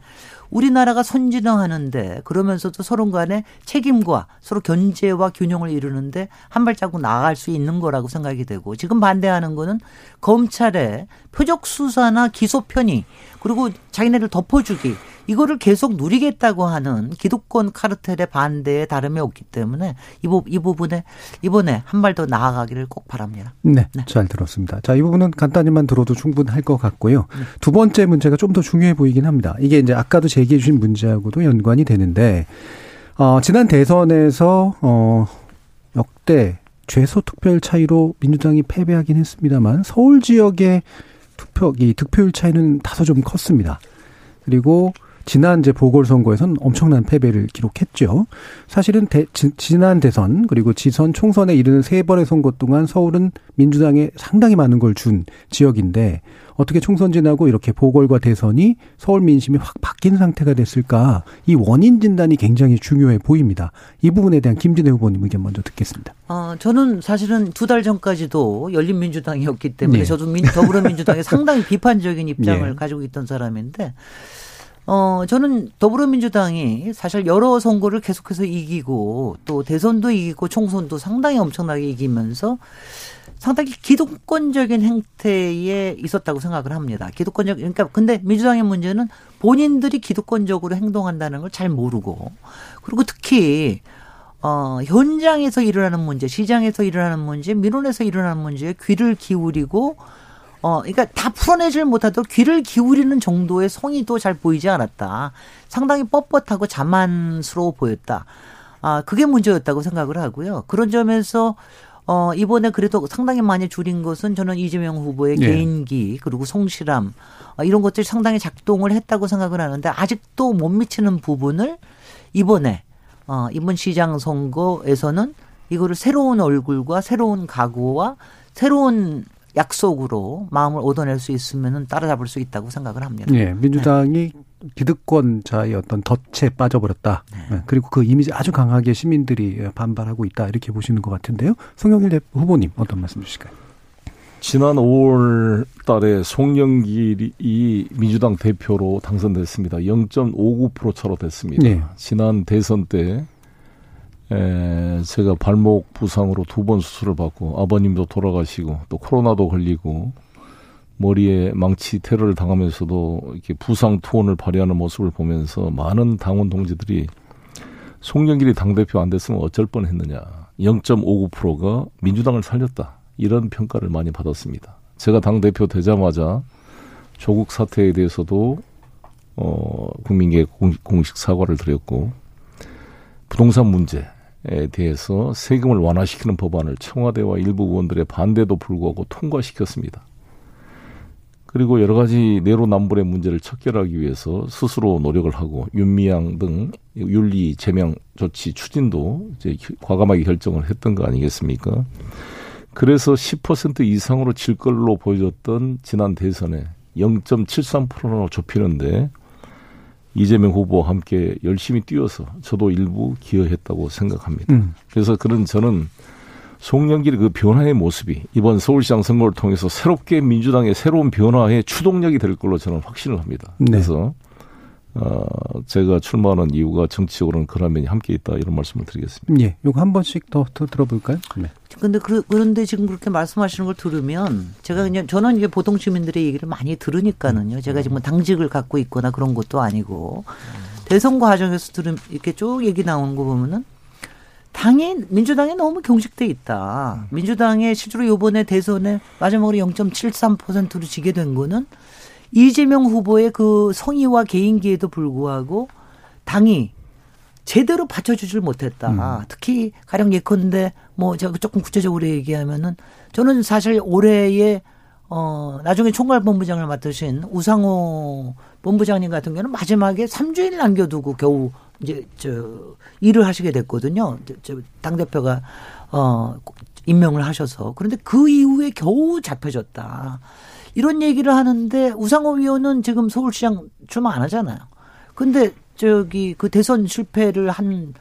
[0.51, 7.79] 우리나라가 선진화하는데 그러면서도 서로 간의 책임과 서로 견제와 균형을 이루는데 한 발자국 나아갈 수 있는
[7.79, 9.79] 거라고 생각이 되고 지금 반대하는 거는
[10.19, 13.05] 검찰의 표적 수사나 기소 편의
[13.39, 14.95] 그리고 자기네를 덮어주기
[15.31, 21.03] 이거를 계속 누리겠다고 하는 기득권 카르텔의 반대에 다름이 없기 때문에 이, 부, 이 부분에
[21.41, 23.53] 이번에 한 발 더 나아가기를 꼭 바랍니다.
[23.61, 24.81] 네, 네, 잘 들었습니다.
[24.81, 27.27] 자, 이 부분은 간단히만 들어도 충분할 것 같고요.
[27.31, 27.43] 네.
[27.61, 29.55] 두 번째 문제가 좀 더 중요해 보이긴 합니다.
[29.61, 32.45] 이게 이제 아까도 제기해 주신 문제하고도 연관이 되는데
[33.15, 35.27] 어, 지난 대선에서 어,
[35.95, 40.81] 역대 최소 투표율 차이로 민주당이 패배하긴 했습니다만 서울 지역의
[41.37, 43.79] 투표 이 득표율 차이는 다소 좀 컸습니다.
[44.43, 44.91] 그리고
[45.25, 48.27] 지난 이제 보궐선거에서는 엄청난 패배를 기록했죠.
[48.67, 54.09] 사실은 대, 지, 지난 대선 그리고 지선 총선에 이르는 세 번의 선거 동안 서울은 민주당에
[54.15, 56.21] 상당히 많은 걸 준 지역인데
[56.55, 61.23] 어떻게 총선 지나고 이렇게 보궐과 대선이 서울 민심이 확 바뀐 상태가 됐을까?
[61.47, 63.71] 이 원인 진단이 굉장히 중요해 보입니다.
[64.01, 66.13] 이 부분에 대한 김진애 후보님 의견 먼저 듣겠습니다.
[66.27, 70.05] 어, 저는 사실은 두 달 전까지도 열린민주당이었기 때문에 네.
[70.05, 72.75] 저도 민, 더불어민주당에 상당히 비판적인 입장을 네.
[72.75, 73.93] 가지고 있던 사람인데
[74.87, 82.57] 어, 저는 더불어민주당이 사실 여러 선거를 계속해서 이기고 또 대선도 이기고 총선도 상당히 엄청나게 이기면서
[83.37, 87.09] 상당히 기득권적인 행태에 있었다고 생각을 합니다.
[87.15, 89.07] 기득권적, 그러니까 근데 민주당의 문제는
[89.39, 92.31] 본인들이 기득권적으로 행동한다는 걸 잘 모르고
[92.83, 93.81] 그리고 특히
[94.41, 99.97] 어, 현장에서 일어나는 문제, 시장에서 일어나는 문제, 민원에서 일어나는 문제에 귀를 기울이고
[100.61, 105.31] 어, 그러니까 다 풀어내질 못하도 귀를 기울이는 정도의 성의도 잘 보이지 않았다.
[105.67, 108.25] 상당히 뻣뻣하고 자만스러워 보였다.
[108.81, 110.63] 아, 그게 문제였다고 생각을 하고요.
[110.67, 111.55] 그런 점에서
[112.05, 115.47] 어, 이번에 그래도 상당히 많이 줄인 것은 저는 이재명 후보의 네.
[115.47, 117.13] 개인기 그리고 성실함
[117.57, 121.77] 어, 이런 것들이 상당히 작동을 했다고 생각을 하는데 아직도 못 미치는 부분을
[122.33, 122.83] 이번에
[123.27, 125.33] 어, 이번 시장 선거에서는
[125.69, 128.17] 이거를 새로운 얼굴과 새로운 각오와
[128.53, 129.25] 새로운
[129.55, 133.31] 약속으로 마음을 얻어낼 수 있으면 따라잡을 수 있다고 생각을 합니다.
[133.31, 134.69] 네, 민주당이 네.
[134.75, 137.23] 기득권자의 어떤 덫에 빠져버렸다.
[137.31, 137.55] 네.
[137.55, 137.61] 네.
[137.65, 140.47] 그리고 그 이미지 아주 강하게 시민들이 반발하고 있다.
[140.47, 141.55] 이렇게 보시는 것 같은데요.
[141.75, 143.53] 송영길 후보님 어떤 말씀 주실까요?
[144.39, 149.77] 지난 5월 달에 송영길이 민주당 대표로 당선됐습니다.
[149.77, 151.63] 0.59% 차로 됐습니다.
[151.63, 151.81] 네.
[151.95, 153.23] 지난 대선 때
[154.31, 160.11] 에, 제가 발목 부상으로 두 번 수술을 받고 아버님도 돌아가시고 또 코로나도 걸리고
[160.97, 167.07] 머리에 망치 테러를 당하면서도 이렇게 부상 투혼을 발휘하는 모습을 보면서 많은 당원 동지들이
[168.01, 170.21] 송영길이 당대표 안 됐으면 어쩔 뻔 했느냐.
[170.59, 172.99] 0.59%가 민주당을 살렸다.
[173.17, 174.75] 이런 평가를 많이 받았습니다.
[174.97, 176.41] 제가 당대표 되자마자
[177.17, 178.57] 조국 사태에 대해서도
[179.37, 180.45] 어, 국민께
[180.83, 182.11] 공식 사과를 드렸고
[183.29, 184.05] 부동산 문제
[184.71, 190.03] 대해서 세금을 완화시키는 법안을 청와대와 일부 의원들의 반대도 불구하고 통과시켰습니다.
[191.45, 198.53] 그리고 여러 가지 내로남불의 문제를 척결하기 위해서 스스로 노력을 하고 윤미향 등 윤리 제명 조치
[198.53, 201.85] 추진도 이제 과감하게 결정을 했던 거 아니겠습니까?
[202.73, 209.09] 그래서 10% 이상으로 질 걸로 보여졌던 지난 대선에 0.73%로 좁히는데
[210.13, 214.53] 이재명 후보와 함께 열심히 뛰어서 저도 일부 기여했다고 생각합니다.
[214.53, 214.73] 음.
[214.91, 215.87] 그래서 그런 저는
[216.59, 222.57] 송영길의 그 변화의 모습이 이번 서울시장 선거를 통해서 새롭게 민주당의 새로운 변화의 추동력이 될 걸로
[222.57, 223.53] 저는 확신을 합니다.
[223.57, 223.71] 네.
[223.71, 224.13] 그래서
[224.93, 225.25] 어,
[225.67, 229.43] 제가 출마하는 이유가 정치적으로는 그런 면이 함께 있다 이런 말씀을 드리겠습니다.
[229.43, 231.17] 예, 이거 한 번씩 더, 더 들어볼까요?
[231.37, 231.49] 네.
[231.79, 236.47] 근데 그, 그런데 지금 그렇게 말씀하시는 걸 들으면 제가 그냥 저는 이제 보통 시민들의 얘기를
[236.47, 237.61] 많이 들으니까는요.
[237.61, 240.25] 제가 지금 뭐 당직을 갖고 있거나 그런 것도 아니고
[240.85, 243.63] 대선 과정에서 들으면 이렇게 쭉 얘기 나오는 거 보면은
[244.51, 247.07] 당이 민주당이 너무 경직돼 있다.
[247.09, 251.65] 민주당의 실제로 요번에 대선에 마지막으로 0.73%로 지게 된 거는
[252.31, 255.67] 이재명 후보의 그 성의와 개인기에도 불구하고
[256.25, 256.71] 당이
[257.43, 258.89] 제대로 받쳐주질 못했다.
[258.91, 259.25] 음.
[259.27, 262.75] 특히 가령 예컨대 뭐 제가 조금 구체적으로 얘기하면은
[263.11, 264.61] 저는 사실 올해에
[265.09, 271.51] 어 나중에 총괄본부장을 맡으신 우상호 본부장님 같은 경우는 마지막에 3주일 남겨두고 겨우
[271.81, 272.29] 이제 저
[273.01, 274.19] 일을 하시게 됐거든요.
[274.43, 275.41] 저당 대표가
[275.91, 276.37] 어
[276.85, 280.19] 임명을 하셔서 그런데 그 이후에 겨우 잡혀졌다.
[280.73, 284.57] 이런 얘기를 하는데 우상호 위원은 지금 서울시장 출마 안 하잖아요.
[285.15, 287.93] 근데 저기 그 대선 실패를 한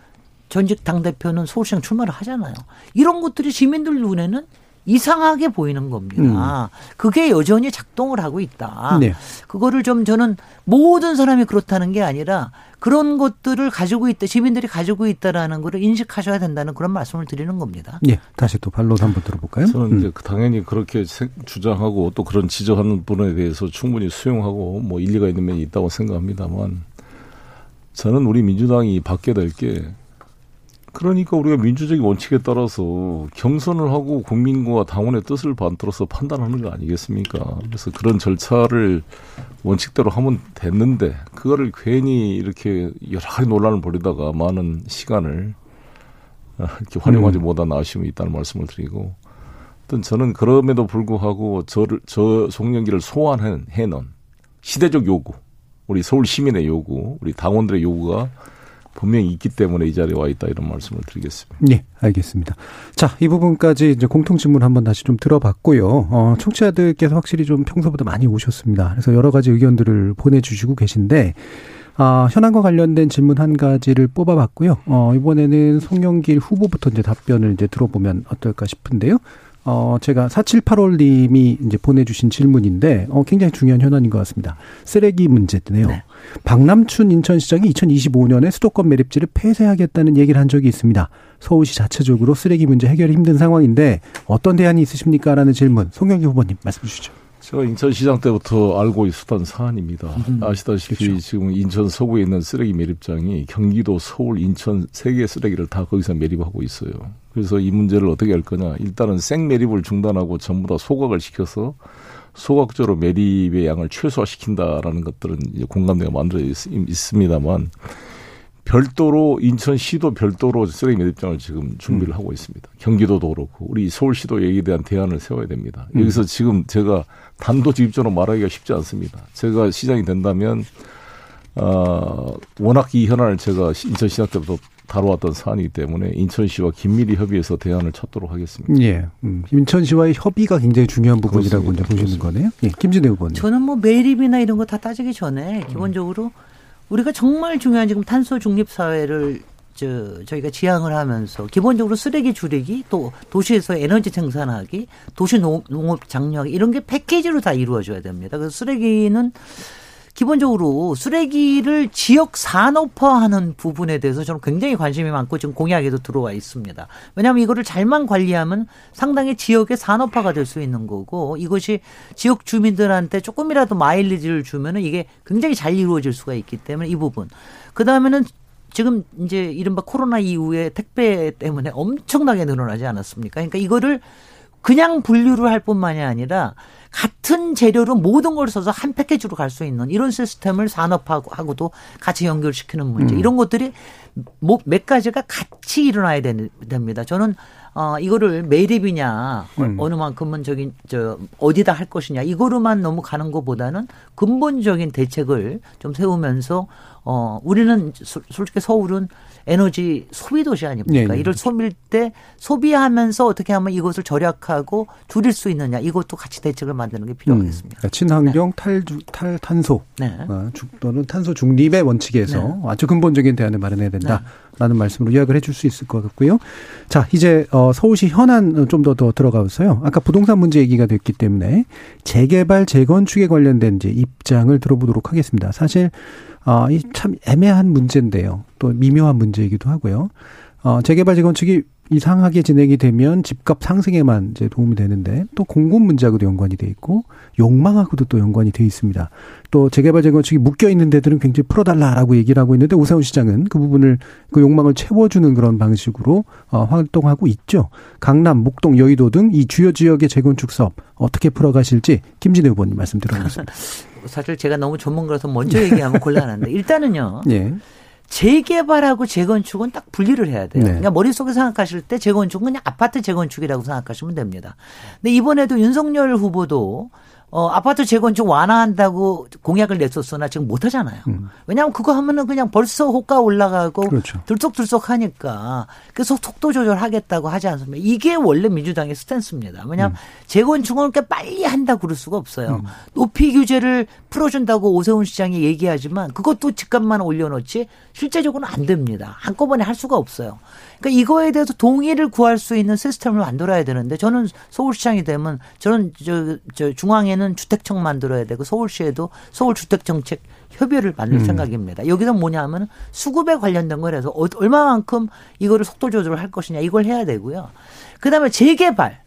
[0.49, 2.55] 전직 당 대표는 서울시장 출마를 하잖아요.
[2.95, 4.47] 이런 것들이 시민들 눈에는
[4.87, 6.65] 이상하게 보이는 겁니다.
[6.65, 6.69] 음.
[6.97, 8.99] 그게 여전히 작동을 하고 있다.
[9.01, 9.15] 네.
[9.47, 15.61] 그거를 좀 저는 모든 사람이 그렇다는 게 아니라 그런 것들을 가지고 있다, 시민들이 가지고 있다라는
[15.61, 18.01] 거를 인식하셔야 된다는 그런 말씀을 드리는 겁니다.
[18.09, 19.67] 예, 다시 또 반론 한번 들어볼까요?
[19.67, 20.13] 저는 이제 음.
[20.25, 25.91] 당연히 그렇게 주장하고 또 그런 지적하는 분에 대해서 충분히 수용하고 뭐 일리가 있는 면이 있다고
[25.91, 26.83] 생각합니다만
[27.93, 29.93] 저는 우리 민주당이 받게 될게
[30.93, 37.59] 그러니까 우리가 민주적인 원칙에 따라서 경선을 하고 국민과 당원의 뜻을 받들어서 판단하는 거 아니겠습니까?
[37.65, 39.03] 그래서 그런 절차를
[39.63, 45.55] 원칙대로 하면 됐는데 그거를 괜히 이렇게 여러 가지 논란을 벌이다가 많은 시간을
[46.59, 47.43] 이렇게 활용하지 음.
[47.43, 49.15] 못한 아쉬움이 있다는 말씀을 드리고
[49.85, 54.09] 어떤 저는 그럼에도 불구하고 저를 저 송영기를 소환해 놓은
[54.61, 55.33] 시대적 요구,
[55.87, 58.29] 우리 서울 시민의 요구, 우리 당원들의 요구가
[58.95, 61.57] 분명히 있기 때문에 이 자리에 와 있다 이런 말씀을 드리겠습니다.
[61.61, 62.55] 네, 알겠습니다.
[62.95, 66.09] 자, 이 부분까지 이제 공통 질문 한번 다시 좀 들어봤고요.
[66.11, 68.91] 어, 청취자들께서 확실히 좀 평소보다 많이 오셨습니다.
[68.91, 71.35] 그래서 여러 가지 의견들을 보내주시고 계신데,
[71.97, 74.79] 아, 현안과 관련된 질문 한 가지를 뽑아봤고요.
[74.87, 79.19] 어, 이번에는 송영길 후보부터 이제 답변을 이제 들어보면 어떨까 싶은데요.
[79.65, 84.57] 어, 제가 4785님이 이제 보내주신 질문인데, 어, 굉장히 중요한 현안인 것 같습니다.
[84.85, 85.87] 쓰레기 문제네요.
[85.87, 86.03] 네.
[86.45, 91.09] 박남춘 인천시장이 2025년에 수도권 매립지를 폐쇄하겠다는 얘기를 한 적이 있습니다.
[91.41, 95.35] 서울시 자체적으로 쓰레기 문제 해결이 힘든 상황인데, 어떤 대안이 있으십니까?
[95.35, 97.20] 라는 질문, 송영기 후보님 말씀 주시죠.
[97.41, 100.09] 제가 인천시장 때부터 알고 있었던 사안입니다.
[100.29, 101.21] 음, 아시다시피 그렇죠.
[101.21, 106.63] 지금 인천 서구에 있는 쓰레기 매립장이 경기도, 서울, 인천 세 개 쓰레기를 다 거기서 매립하고
[106.63, 106.93] 있어요.
[107.33, 108.77] 그래서 이 문제를 어떻게 할 거냐.
[108.81, 111.75] 일단은 생 매립을 중단하고 전부 다 소각을 시켜서
[112.35, 117.71] 소각적으로 매립의 양을 최소화시킨다라는 것들은 이제 공감대가 만들어 있, 있습니다만
[118.65, 122.19] 별도로 인천시도 별도로 쓰레기 매립장을 지금 준비를 음.
[122.19, 122.69] 하고 있습니다.
[122.79, 125.89] 경기도도 그렇고 우리 서울시도 여기에 대한 대안을 세워야 됩니다.
[125.97, 126.03] 음.
[126.03, 127.05] 여기서 지금 제가
[127.41, 129.21] 단도직입적으로 말하기가 쉽지 않습니다.
[129.33, 130.65] 제가 시장이 된다면
[131.57, 138.31] 어, 워낙 이 현안을 제가 인천시장 때부터 다뤄왔던 사안이기 때문에 인천시와 긴밀히 협의해서 대안을 찾도록
[138.33, 138.83] 하겠습니다.
[138.83, 139.07] 예.
[139.25, 142.51] 음, 인천시와의 협의가 굉장히 중요한 부분이라고 이제 보시는 거네요.
[142.65, 142.69] 예.
[142.79, 143.35] 김진애 의원님.
[143.35, 146.33] 저는 뭐 매립이나 이런 거 다 따지기 전에 기본적으로
[146.89, 149.43] 우리가 정말 중요한 지금 탄소 중립 사회를
[149.81, 156.71] 저 저희가 지향을 하면서 기본적으로 쓰레기 줄이기 또 도시에서 에너지 생산하기 도시 농업 장려하기 이런
[156.71, 158.37] 게 패키지로 다 이루어져야 됩니다.
[158.37, 159.33] 그래서 쓰레기는
[160.13, 166.87] 기본적으로 쓰레기를 지역 산업화하는 부분에 대해서 저는 굉장히 관심이 많고 지금 공약에도 들어와 있습니다.
[167.15, 171.81] 왜냐하면 이거를 잘만 관리하면 상당히 지역의 산업화가 될 수 있는 거고 이것이
[172.17, 177.31] 지역 주민들한테 조금이라도 마일리지를 주면은 이게 굉장히 잘 이루어질 수가 있기 때문에 이 부분.
[177.73, 178.25] 그 다음에는
[178.73, 183.35] 지금 이제 이른바 코로나 이후에 택배 때문에 엄청나게 늘어나지 않았습니까?
[183.41, 184.01] 그러니까 이거를
[184.63, 186.55] 그냥 분류를 할 뿐만이 아니라
[186.91, 192.87] 같은 재료로 모든 걸 써서 한 패키지로 갈 수 있는 이런 시스템을 산업하고도 같이 연결시키는
[192.87, 193.15] 문제.
[193.15, 193.19] 음.
[193.19, 193.73] 이런 것들이
[194.41, 197.05] 뭐 몇 가지가 같이 일어나야 됩니다.
[197.05, 197.37] 저는
[197.75, 199.77] 어 이거를 매립이냐 음.
[199.79, 206.67] 어느 만큼은 저기 저 어디다 할 것이냐 이거로만 너무 가는 것보다는 근본적인 대책을 좀 세우면서
[207.05, 209.09] 어 우리는 솔직히 서울은
[209.47, 210.93] 에너지 소비 도시 아닙니까?
[210.93, 211.19] 네, 네.
[211.19, 217.07] 이를 소비일 때 소비하면서 어떻게 하면 이것을 절약하고 줄일 수 있느냐 이것도 같이 대책을 만드는
[217.07, 217.81] 게 필요하겠습니다.
[217.83, 218.57] 음, 친환경 네.
[218.57, 220.15] 탈, 탈 탄소 네.
[220.29, 222.63] 어, 또는 탄소 중립의 원칙에서 네.
[222.67, 224.23] 아주 근본적인 대안을 마련해야 된다
[224.61, 224.79] 라는 네.
[224.79, 226.39] 말씀으로 요약을 해줄 수 있을 것 같고요.
[226.89, 229.81] 자 이제 어, 서울시 현안 좀 더 더 들어가보세요.
[229.85, 231.65] 아까 부동산 문제 얘기가 됐기 때문에
[232.05, 235.51] 재개발 재건축에 관련된 이제 입장을 들어보도록 하겠습니다.
[235.53, 235.91] 사실
[236.45, 238.45] 어, 이참 애매한 문제인데요.
[238.59, 240.11] 또 미묘한 문제이기도 하고요.
[240.63, 246.57] 어, 재개발 재건축이 이상하게 진행이 되면 집값 상승에만 이제 도움이 되는데 또 공급 문제하고도 연관이
[246.57, 247.05] 돼 있고
[247.39, 249.11] 욕망하고도 또 연관이 돼 있습니다.
[249.51, 253.99] 또 재개발 재건축이 묶여 있는 데들은 굉장히 풀어달라라고 얘기를 하고 있는데 오세훈 시장은 그 부분을
[254.31, 257.69] 그 욕망을 채워주는 그런 방식으로 어, 활동하고 있죠.
[257.99, 263.53] 강남, 목동, 여의도 등 이 주요 지역의 재건축 사업 어떻게 풀어가실지 김진애 후보님 말씀 드려보겠습니다.
[264.07, 267.23] 사실 제가 너무 전문가라서 먼저 얘기하면 곤란한데 일단은요.
[267.31, 267.55] 예.
[268.11, 270.63] 재개발하고 재건축은 딱 분리를 해야 돼요.
[270.63, 270.69] 네.
[270.69, 274.57] 그러니까 머릿속에 생각하실 때 재건축은 그냥 아파트 재건축이라고 생각하시면 됩니다.
[275.01, 276.91] 근데 이번에도 윤석열 후보도
[277.31, 281.01] 어, 아파트 재건축 완화한다고 공약을 냈었으나 지금 못 하잖아요.
[281.07, 281.29] 음.
[281.47, 284.21] 왜냐하면 그거 하면은 그냥 벌써 호가 올라가고 그렇죠.
[284.27, 287.83] 들썩들썩 하니까 계속 속도 조절하겠다고 하지 않습니까?
[287.87, 289.65] 이게 원래 민주당의 스탠스입니다.
[289.67, 290.27] 왜냐하면 음.
[290.27, 292.63] 재건축을 그렇게 빨리 한다 그럴 수가 없어요.
[292.63, 292.69] 음.
[292.95, 299.17] 높이 규제를 풀어준다고 오세훈 시장이 얘기하지만 그것도 집값만 올려놓지 실제적으로는 안 됩니다.
[299.21, 300.39] 한꺼번에 할 수가 없어요.
[300.81, 306.39] 그러니까 이거에 대해서 동의를 구할 수 있는 시스템을 만들어야 되는데 저는 서울시장이 되면 저는 저,
[306.55, 311.25] 저 중앙에는 주택청 만들어야 되고 서울시에도 서울 주택 정책 협의를 만들 음.
[311.25, 311.87] 생각입니다.
[311.87, 315.09] 여기서 뭐냐면 수급에 관련된 거라서 어, 얼마만큼
[315.39, 317.51] 이거를 속도 조절을 할 것이냐 이걸 해야 되고요.
[318.01, 319.01] 그다음에 재개발.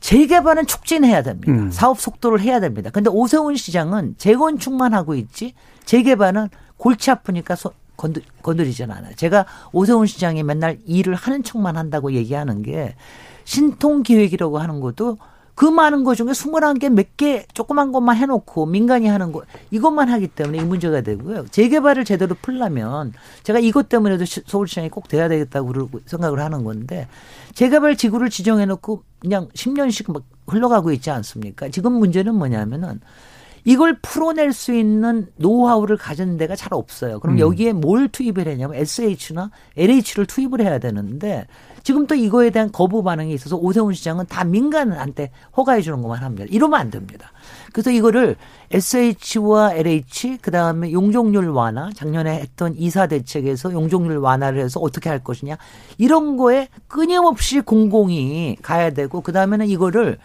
[0.00, 1.52] 재개발은 촉진해야 됩니다.
[1.52, 1.70] 음.
[1.70, 2.90] 사업 속도를 해야 됩니다.
[2.90, 5.54] 근데 오세훈 시장은 재건축만 하고 있지
[5.86, 9.14] 재개발은 골치 아프니까 소, 건드, 건드리지는 않아요.
[9.16, 12.94] 제가 오세훈 시장이 맨날 일을 하는 척만 한다고 얘기하는 게
[13.44, 15.18] 신통 기획이라고 하는 것도
[15.58, 19.42] 그 많은 것 중에 21개 몇 개 조그만 것만 해놓고 민간이 하는 거
[19.72, 21.46] 이것만 하기 때문에 이 문제가 되고요.
[21.50, 27.08] 재개발을 제대로 풀려면 제가 이것 때문에도 서울시장이 꼭 돼야 되겠다고 생각을 하는 건데
[27.54, 31.68] 재개발 지구를 지정해놓고 그냥 10년씩 막 흘러가고 있지 않습니까?
[31.70, 33.00] 지금 문제는 뭐냐면은
[33.64, 37.20] 이걸 풀어낼 수 있는 노하우를 가진 데가 잘 없어요.
[37.20, 37.40] 그럼 음.
[37.40, 41.46] 여기에 뭘 투입을 했냐면 SH나 LH를 투입을 해야 되는데
[41.82, 46.44] 지금 또 이거에 대한 거부 반응이 있어서 오세훈 시장은 다 민간한테 허가해 주는 것만 합니다.
[46.50, 47.32] 이러면 안 됩니다.
[47.72, 48.36] 그래서 이거를
[48.70, 55.56] SH와 LH 그다음에 용적률 완화 작년에 했던 이사 대책에서 용적률 완화를 해서 어떻게 할 것이냐
[55.96, 60.18] 이런 거에 끊임없이 공공이 가야 되고 그다음에는 이거를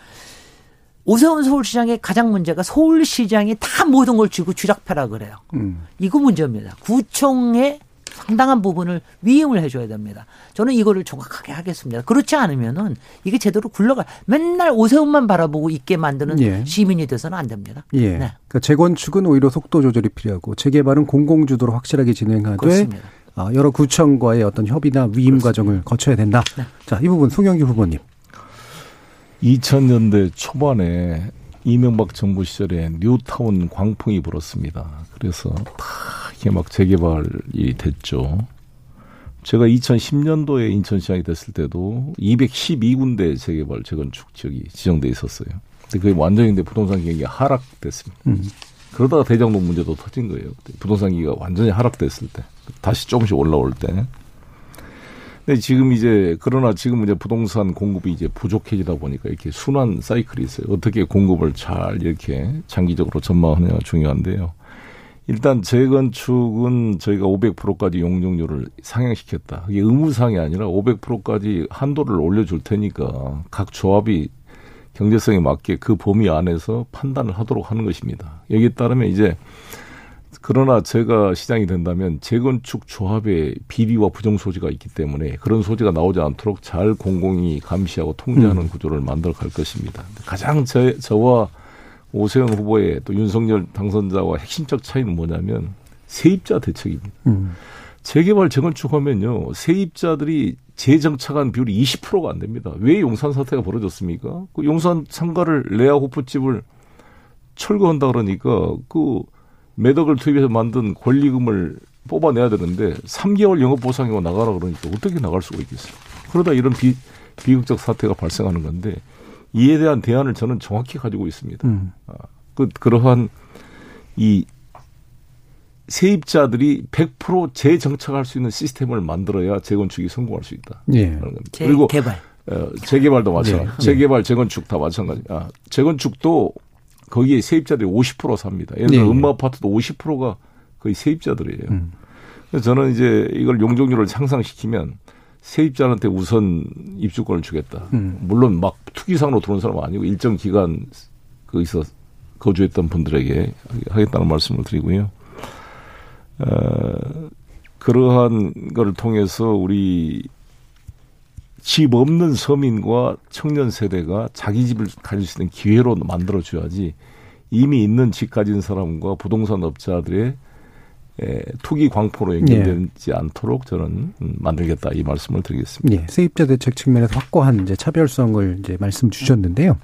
[1.06, 5.36] 오세훈 서울시장의 가장 문제가 서울시장이 다 모든 걸 쥐고 쥐락펴라 그래요.
[5.54, 5.86] 음.
[6.00, 6.76] 이거 문제입니다.
[6.82, 7.80] 구청의
[8.14, 10.26] 상당한 부분을 위임을 해줘야 됩니다.
[10.54, 12.04] 저는 이거를 정확하게 하겠습니다.
[12.04, 16.64] 그렇지 않으면은 이게 제대로 굴러가 맨날 오세훈만 바라보고 있게 만드는 예.
[16.64, 17.84] 시민이 돼서는 안 됩니다.
[17.94, 18.10] 예.
[18.12, 18.18] 네.
[18.48, 23.02] 그러니까 재건축은 오히려 속도 조절이 필요하고 재개발은 공공주도로 확실하게 진행하되 그렇습니다.
[23.36, 25.48] 아, 여러 구청과의 어떤 협의나 위임 그렇습니다.
[25.50, 26.44] 과정을 거쳐야 된다.
[26.56, 26.64] 네.
[26.86, 28.00] 자, 이 부분 송영기 후보님.
[29.44, 31.32] 2000년대 초반에
[31.66, 34.90] 이명박 정부 시절에 뉴타운 광풍이 불었습니다.
[35.14, 35.86] 그래서 다
[36.38, 38.40] 이게 막 재개발이 됐죠.
[39.44, 45.50] 제가 2010년도에 인천시장이 됐을 때도 212군데 재개발 재건축 지역이 지정돼 있었어요.
[45.84, 48.22] 근데 그게 완전히 근데 부동산 경기가 하락됐습니다.
[48.28, 48.42] 음.
[48.94, 50.52] 그러다가 대장동 문제도 터진 거예요.
[50.80, 52.44] 부동산 기가 완전히 하락됐을 때
[52.80, 54.06] 다시 조금씩 올라올 때
[55.46, 60.68] 근데 지금 이제 그러나 지금 이제 부동산 공급이 이제 부족해지다 보니까 이렇게 순환 사이클이 있어요.
[60.70, 64.54] 어떻게 공급을 잘 이렇게 장기적으로 전망하느냐가 중요한데요.
[65.28, 69.66] 일단 재건축은 저희가 500%까지 용적률을 상향시켰다.
[69.70, 74.30] 이게 의무상이 아니라 500%까지 한도를 올려줄 테니까 각 조합이
[74.94, 78.44] 경제성에 맞게 그 범위 안에서 판단을 하도록 하는 것입니다.
[78.52, 79.36] 여기에 따르면 이제
[80.44, 86.62] 그러나 제가 시장이 된다면 재건축 조합의 비리와 부정 소지가 있기 때문에 그런 소지가 나오지 않도록
[86.62, 88.68] 잘 공공이 감시하고 통제하는 음.
[88.68, 90.04] 구조를 만들어 갈 것입니다.
[90.26, 91.48] 가장 저, 저와
[92.12, 95.76] 오세훈 후보의 또 윤석열 당선자와 핵심적 차이는 뭐냐면
[96.08, 97.10] 세입자 대책입니다.
[97.28, 97.54] 음.
[98.02, 102.74] 재개발 재건축하면요 세입자들이 재정착한 비율이 20%가 안 됩니다.
[102.80, 104.48] 왜 용산 사태가 벌어졌습니까?
[104.52, 106.64] 그 용산 상가를 레아 호프집을
[107.56, 109.22] 철거한다 그러니까 그
[109.76, 115.94] 매덕을 투입해서 만든 권리금을 뽑아내야 되는데 3개월 영업 보상이고 나가라 그러니까 어떻게 나갈 수가 있겠어요?
[116.32, 116.96] 그러다 이런 비,
[117.38, 118.96] 비극적 사태가 발생하는 건데
[119.54, 121.68] 이에 대한 대안을 저는 정확히 가지고 있습니다.
[121.68, 121.92] 음.
[122.08, 122.14] 아,
[122.56, 123.30] 그 그러한
[124.16, 124.46] 이
[125.88, 130.84] 세입자들이 100% 재정착할 수 있는 시스템을 만들어야 재건축이 성공할 수 있다.
[130.94, 131.20] 예.
[131.58, 132.20] 그리고 개발.
[132.48, 133.78] 어, 재개발도 마찬가지.
[133.78, 133.84] 네.
[133.84, 135.22] 재개발, 재건축 다 마찬가지.
[135.30, 136.54] 아, 재건축도
[137.14, 138.74] 거기에 세입자들이 50% 삽니다.
[138.76, 139.10] 예를 들어 네.
[139.12, 140.36] 음마 아파트도 50%가
[140.80, 141.70] 거의 세입자들이에요.
[141.70, 141.92] 음.
[142.50, 144.96] 그래서 저는 이제 이걸 용적률을 상상시키면
[145.42, 146.66] 세입자한테 우선
[146.98, 147.84] 입주권을 주겠다.
[147.94, 148.18] 음.
[148.22, 150.88] 물론 막 투기상으로 들어온 사람은 아니고 일정 기간
[151.46, 151.84] 거기서
[152.40, 153.54] 거주했던 분들에게
[153.92, 155.12] 하겠다는 말씀을 드리고요.
[156.40, 157.30] 어,
[157.78, 160.24] 그러한 것을 통해서 우리
[161.64, 166.94] 집 없는 서민과 청년 세대가 자기 집을 가질 수 있는 기회로 만들어줘야지
[167.52, 170.36] 이미 있는 집 가진 사람과 부동산 업자들의
[171.22, 173.14] 에, 투기 광포로 연결되지 예.
[173.14, 176.04] 않도록 저는 음, 만들겠다 이 말씀을 드리겠습니다.
[176.04, 179.78] 예, 세입자 대책 측면에서 확고한 이제 차별성을 이제 말씀 주셨는데요.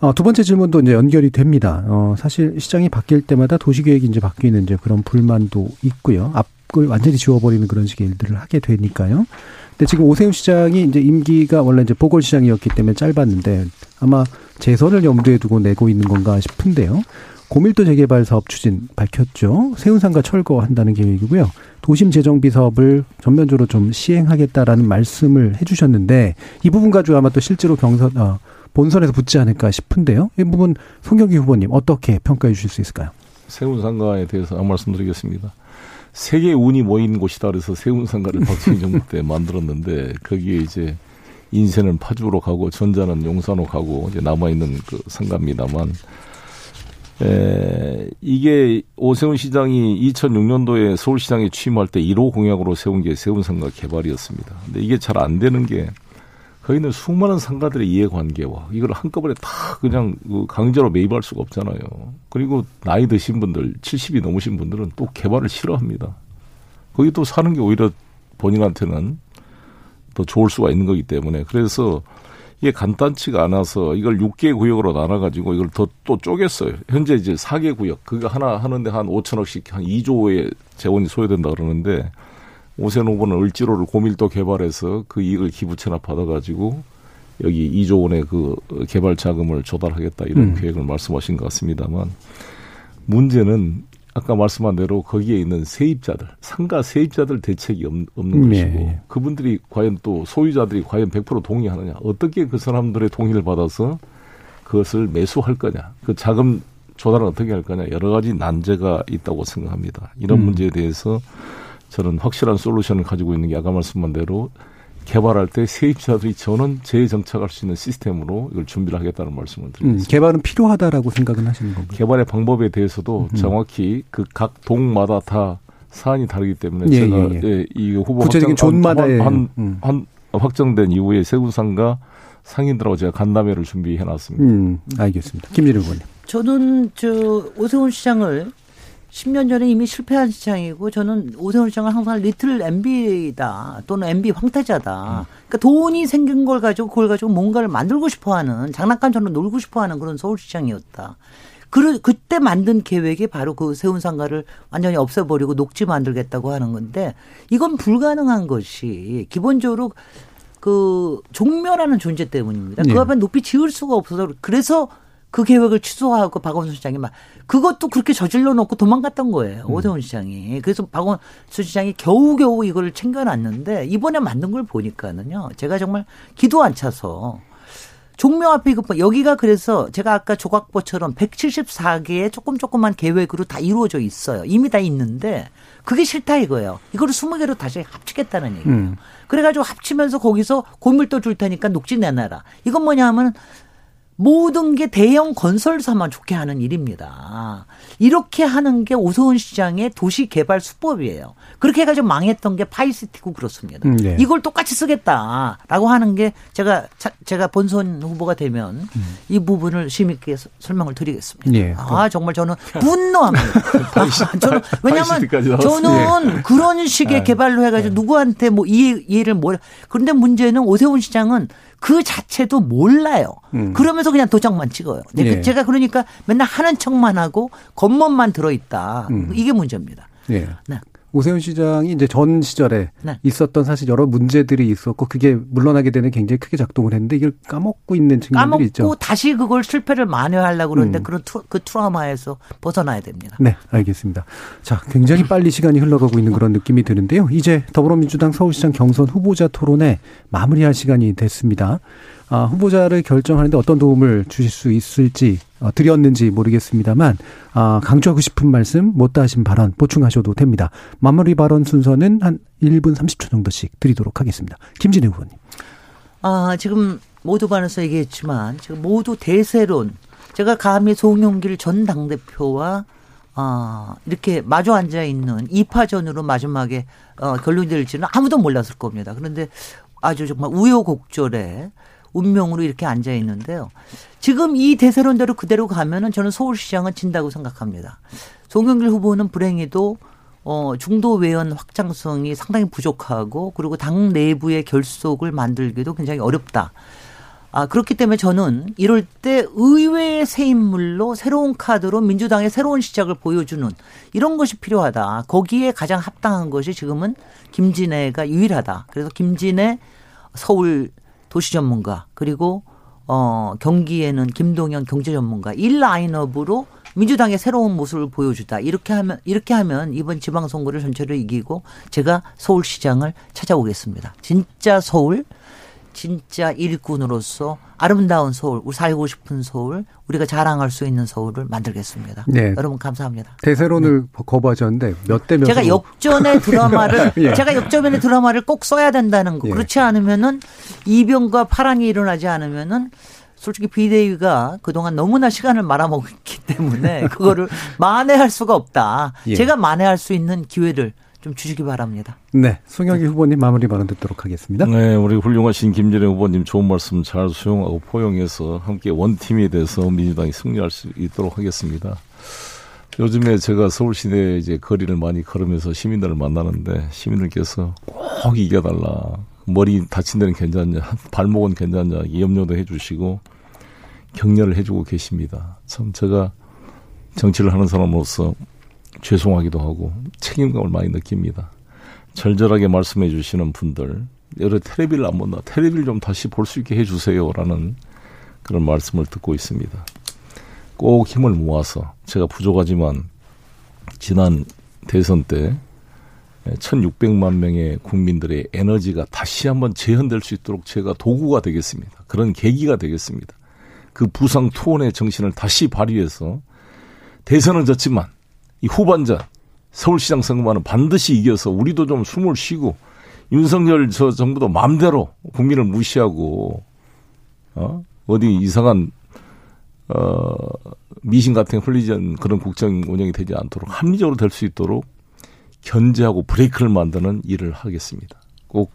[0.00, 1.82] 어, 두 번째 질문도 이제 연결이 됩니다.
[1.88, 6.30] 어, 사실 시장이 바뀔 때마다 도시계획이 이제 바뀌는 이제 그런 불만도 있고요.
[6.34, 9.24] 앞을 완전히 지워버리는 그런 식의 일들을 하게 되니까요.
[9.76, 13.66] 근데 지금 오세훈 시장이 이제 임기가 원래 이제 보궐 시장이었기 때문에 짧았는데
[14.00, 14.24] 아마
[14.58, 17.02] 재선을 염두에 두고 내고 있는 건가 싶은데요.
[17.48, 19.74] 고밀도 재개발 사업 추진 밝혔죠.
[19.76, 21.50] 세운상가 철거한다는 계획이고요.
[21.82, 28.16] 도심 재정비 사업을 전면적으로 좀 시행하겠다라는 말씀을 해주셨는데 이 부분 가지고 아마 또 실제로 경선
[28.16, 28.38] 어,
[28.72, 30.30] 본선에서 붙지 않을까 싶은데요.
[30.38, 33.10] 이 부분 송경기 후보님 어떻게 평가해 주실 수 있을까요?
[33.48, 35.52] 세운상가에 대해서 한 말씀드리겠습니다.
[36.16, 40.96] 세계 운이 모인 곳이다 그래서 세운상가를 박정희 정부 때 만들었는데 거기에 이제
[41.52, 45.92] 인쇄는 파주로 가고 전자는 용산으로 가고 이제 남아 있는 그 상가입니다만
[47.22, 54.54] 에, 이게 오세훈 시장이 2006년도에 서울시장에 취임할 때 1호 공약으로 세운 게 세운 상가 개발이었습니다.
[54.64, 55.86] 근데 이게 잘 안 되는 게
[56.66, 61.78] 거기는 수많은 상가들의 이해관계와 이걸 한꺼번에 다 그냥 그 강제로 매입할 수가 없잖아요.
[62.28, 66.16] 그리고 나이 드신 분들, 70이 넘으신 분들은 또 개발을 싫어합니다.
[66.92, 67.88] 거기 또 사는 게 오히려
[68.38, 69.16] 본인한테는
[70.14, 72.02] 더 좋을 수가 있는 거기 때문에 그래서
[72.60, 76.78] 이게 간단치가 않아서 이걸 6개 구역으로 나눠가지고 이걸 더 또 쪼갰어요.
[76.88, 78.04] 현재 이제 4개 구역.
[78.04, 82.10] 그거 하나 하는데 한 5천억씩 한 2조의 재원이 소요된다 그러는데
[82.78, 86.82] 오세훈 후보는 을지로를 고밀도 개발해서 그 이익을 기부 체납 받아 가지고
[87.42, 88.56] 여기 2조 원의 그
[88.88, 90.54] 개발 자금을 조달하겠다 이런 음.
[90.54, 92.10] 계획을 말씀하신 것 같습니다만
[93.06, 93.84] 문제는
[94.16, 98.64] 아까 말씀한 대로 거기에 있는 세입자들, 상가 세입자들 대책이 없는 네.
[98.64, 103.98] 것이고 그분들이 과연 또 소유자들이 과연 100% 동의하느냐, 어떻게 그 사람들의 동의를 받아서
[104.64, 106.62] 그것을 매수할 거냐, 그 자금
[106.96, 110.14] 조달을 어떻게 할 거냐 여러 가지 난제가 있다고 생각합니다.
[110.18, 110.44] 이런 음.
[110.46, 111.20] 문제에 대해서
[111.96, 114.50] 저는 확실한 솔루션을 가지고 있는 게 아까 말씀한 대로
[115.06, 120.04] 개발할 때 세입자들이 전원 재정착할 수 있는 시스템으로 이걸 준비를 하겠다는 말씀을 드리겠습니다.
[120.04, 121.96] 음, 개발은 필요하다라고 생각은 하시는 건가요?
[121.96, 123.36] 개발의 방법에 대해서도 음.
[123.36, 127.66] 정확히 그 각 동마다 다 사안이 다르기 때문에 예, 제가 예, 예.
[127.74, 129.78] 이 후보 구체적인 존마다의 한, 음.
[129.80, 131.96] 한, 확정된 이후에 세구상과
[132.42, 134.44] 상인들하고 제가 간담회를 준비해 놨습니다.
[134.44, 135.48] 음, 알겠습니다.
[135.54, 136.02] 김진일 의원님.
[136.26, 137.08] 저는 저
[137.56, 138.52] 오세훈 시장을
[139.16, 145.26] 10년 전에 이미 실패한 시장이고 저는 오세훈 시장은 항상 리틀 MB다 또는 MB 황태자다.
[145.48, 151.16] 그러니까 돈이 생긴 걸 가지고 그걸 가지고 뭔가를 만들고 싶어하는 장난감처럼 놀고 싶어하는 그런 서울시장이었다.
[151.70, 157.14] 그 그때 만든 계획이 바로 그 세운 상가를 완전히 없애버리고 녹지 만들겠다고 하는 건데
[157.50, 159.92] 이건 불가능한 것이 기본적으로
[160.60, 162.82] 그 종묘라는 존재 때문입니다.
[162.82, 162.98] 그 네.
[162.98, 164.88] 앞에 높이 지을 수가 없어서 그래서
[165.36, 167.12] 그 계획을 취소하고 박원순 시장이 막
[167.46, 169.66] 그것도 그렇게 저질러 놓고 도망갔던 거예요.
[169.68, 169.70] 음.
[169.70, 170.62] 오세훈 시장이.
[170.62, 175.50] 그래서 박원순 시장이 겨우겨우 이걸 챙겨놨는데 이번에 만든 걸 보니까는요.
[175.56, 176.06] 제가 정말
[176.36, 177.38] 기도 안 차서
[178.16, 184.42] 종묘 앞에 이거 여기가 그래서 제가 아까 조각보처럼 174개의 조금 조금만 계획으로 다 이루어져 있어요.
[184.46, 185.50] 이미 다 있는데
[185.84, 186.80] 그게 싫다 이거예요.
[186.94, 188.74] 이거를 20개로 다시 합치겠다는 얘기예요.
[188.74, 188.96] 음.
[189.26, 192.42] 그래가지고 합치면서 거기서 고밀도 줄 테니까 녹지 내놔라.
[192.64, 193.34] 이건 뭐냐 하면
[194.16, 197.66] 모든 게 대형 건설사만 좋게 하는 일입니다.
[197.98, 201.34] 이렇게 하는 게 오세훈 시장의 도시 개발 수법이에요.
[201.58, 203.86] 그렇게 해가지고 망했던 게 파이시티고 그렇습니다.
[203.88, 204.16] 음, 네.
[204.18, 206.86] 이걸 똑같이 쓰겠다라고 하는 게 제가
[207.24, 209.16] 제가 본선 후보가 되면 음.
[209.28, 211.52] 이 부분을 심있게 설명을 드리겠습니다.
[211.54, 211.74] 예.
[211.76, 213.46] 아 정말 저는 분노합니다.
[214.00, 215.60] 아, 저는 왜냐하면.
[215.60, 217.24] 저는 그런 식의 네.
[217.24, 219.58] 개발로 해가지고 누구한테 뭐 이해, 이해를 뭘
[219.88, 221.48] 그런데 문제는 오세훈 시장은
[221.80, 223.34] 그 자체도 몰라요.
[223.54, 223.72] 음.
[223.72, 225.02] 그러면서 그냥 도장만 찍어요.
[225.08, 225.36] 근데 예.
[225.36, 229.08] 그 제가 그러니까 맨날 하는 척만 하고 겉멋만 들어있다.
[229.10, 229.30] 음.
[229.34, 230.08] 이게 문제입니다.
[230.30, 230.48] 예.
[231.16, 231.18] 네.
[231.18, 233.18] 오세훈 시장이 이제 전 시절에 네.
[233.22, 238.20] 있었던 사실 여러 문제들이 있었고 그게 물러나게 되는 굉장히 크게 작동을 했는데 이걸 까먹고 있는
[238.20, 238.94] 측면들이 까먹고 있죠.
[239.00, 241.02] 다시 그걸 실패를 만회하려고 그러는데 음.
[241.02, 243.36] 그런 투, 그 트라우마에서 벗어나야 됩니다.
[243.40, 244.24] 네, 알겠습니다.
[244.62, 247.28] 자, 굉장히 빨리 시간이 흘러가고 있는 그런 느낌이 드는데요.
[247.30, 249.98] 이제 더불어민주당 서울시장 경선 후보자 토론에
[250.28, 251.80] 마무리할 시간이 됐습니다.
[252.28, 257.16] 아, 후보자를 결정하는데 어떤 도움을 주실 수 있을지 어, 드렸는지 모르겠습니다만
[257.52, 260.70] 아, 강조하고 싶은 말씀 못다 하신 발언 보충하셔도 됩니다.
[260.98, 264.56] 마무리 발언 순서는 한 1분 30초 정도씩 드리도록 하겠습니다.
[264.78, 265.32] 김진애 후보님.
[266.22, 269.94] 아, 지금 모두 반에서 얘기했지만 지금 모두 대세론
[270.34, 272.84] 제가 감히 송영길 전 당대표와
[273.34, 276.86] 아, 이렇게 마주 앉아 있는 2파전으로 마지막에
[277.18, 279.14] 어, 결론이 될지는 아무도 몰랐을 겁니다.
[279.14, 279.48] 그런데
[280.00, 281.70] 아주 정말 우여곡절에
[282.16, 283.70] 운명으로 이렇게 앉아 있는데요.
[284.20, 287.98] 지금 이 대세론대로 그대로 가면은 저는 서울시장은 진다고 생각합니다.
[288.48, 289.96] 송영길 후보는 불행히도
[290.44, 296.72] 어, 중도 외연 확장성이 상당히 부족하고 그리고 당 내부의 결속을 만들기도 굉장히 어렵다.
[297.50, 303.66] 아, 그렇기 때문에 저는 이럴 때 의외의 새 인물로 새로운 카드로 민주당의 새로운 시작을 보여주는
[304.12, 305.24] 이런 것이 필요하다.
[305.26, 307.14] 거기에 가장 합당한 것이 지금은
[307.52, 308.86] 김진애가 유일하다.
[308.90, 309.78] 그래서 김진애
[310.34, 310.90] 서울
[311.28, 312.62] 도시 전문가 그리고
[313.06, 316.66] 어 경기에는 김동연 경제 전문가 일 라인업으로
[316.96, 318.60] 민주당의 새로운 모습을 보여주다.
[318.60, 324.14] 이렇게 하면 이렇게 하면 이번 지방 선거를 전체로 이기고 제가 서울시장을 찾아오겠습니다.
[324.22, 325.24] 진짜 서울
[325.96, 332.26] 진짜 일꾼으로서 아름다운 서울, 우리 살고 싶은 서울, 우리가 자랑할 수 있는 서울을 만들겠습니다.
[332.28, 332.52] 네.
[332.58, 333.38] 여러분 감사합니다.
[333.42, 337.32] 대세론을 거부하셨는데 몇 대 몇으로 제가 역전의 드라마를 예.
[337.32, 339.48] 제가 역전의 드라마를 꼭 써야 된다는 거.
[339.48, 339.52] 예.
[339.52, 340.40] 그렇지 않으면은
[340.84, 342.90] 이변과 파란이 일어나지 않으면은
[343.34, 349.14] 솔직히 비대위가 그동안 너무나 시간을 말아먹었기 때문에 그거를 만회할 수가 없다.
[349.28, 349.34] 예.
[349.34, 350.92] 제가 만회할 수 있는 기회를
[351.26, 352.16] 좀 주시기 바랍니다.
[352.32, 354.64] 네, 송영기 후보님 마무리 발언 듣도록 하겠습니다.
[354.64, 360.70] 네, 우리 훌륭하신 김진애 후보님 좋은 말씀 잘 수용하고 포용해서 함께 원팀이 돼서 민주당이 승리할
[360.70, 361.96] 수 있도록 하겠습니다.
[363.00, 367.74] 요즘에 제가 서울 시내 이제 거리를 많이 걸으면서 시민들을 만나는데 시민들께서
[368.22, 369.16] 꼭 이겨달라.
[369.46, 370.78] 머리 다친 데는 괜찮냐,
[371.10, 373.18] 발목은 괜찮냐, 이 염려도 해주시고
[374.12, 375.58] 격려를 해주고 계십니다.
[375.66, 376.30] 참 제가
[377.16, 378.32] 정치를 하는 사람으로서
[379.02, 381.50] 죄송하기도 하고 책임감을 많이 느낍니다.
[382.14, 384.06] 절절하게 말씀해 주시는 분들,
[384.40, 385.40] 여러 텔레비를 안 본다.
[385.44, 387.76] 텔레비를 좀 다시 볼 수 있게 해 주세요라는
[388.42, 389.86] 그런 말씀을 듣고 있습니다.
[390.76, 393.04] 꼭 힘을 모아서 제가 부족하지만
[393.98, 394.44] 지난
[394.86, 395.56] 대선 때
[396.46, 402.04] 1600만 명의 국민들의 에너지가 다시 한번 재현될 수 있도록 제가 도구가 되겠습니다.
[402.06, 403.34] 그런 계기가 되겠습니다.
[403.92, 406.40] 그 부상 투혼의 정신을 다시 발휘해서
[407.24, 408.06] 대선은 졌지만
[408.60, 409.18] 이 후반전
[409.70, 412.76] 서울시장 선거만은 반드시 이겨서 우리도 좀 숨을 쉬고
[413.32, 416.62] 윤석열 저 정부도 마음대로 국민을 무시하고
[417.54, 418.90] 어 어디 이상한
[419.88, 420.36] 어
[421.02, 424.84] 미신 같은 흘리지 그런 국정 운영이 되지 않도록 합리적으로 될 수 있도록
[425.62, 428.20] 견제하고 브레이크를 만드는 일을 하겠습니다.
[428.46, 428.72] 꼭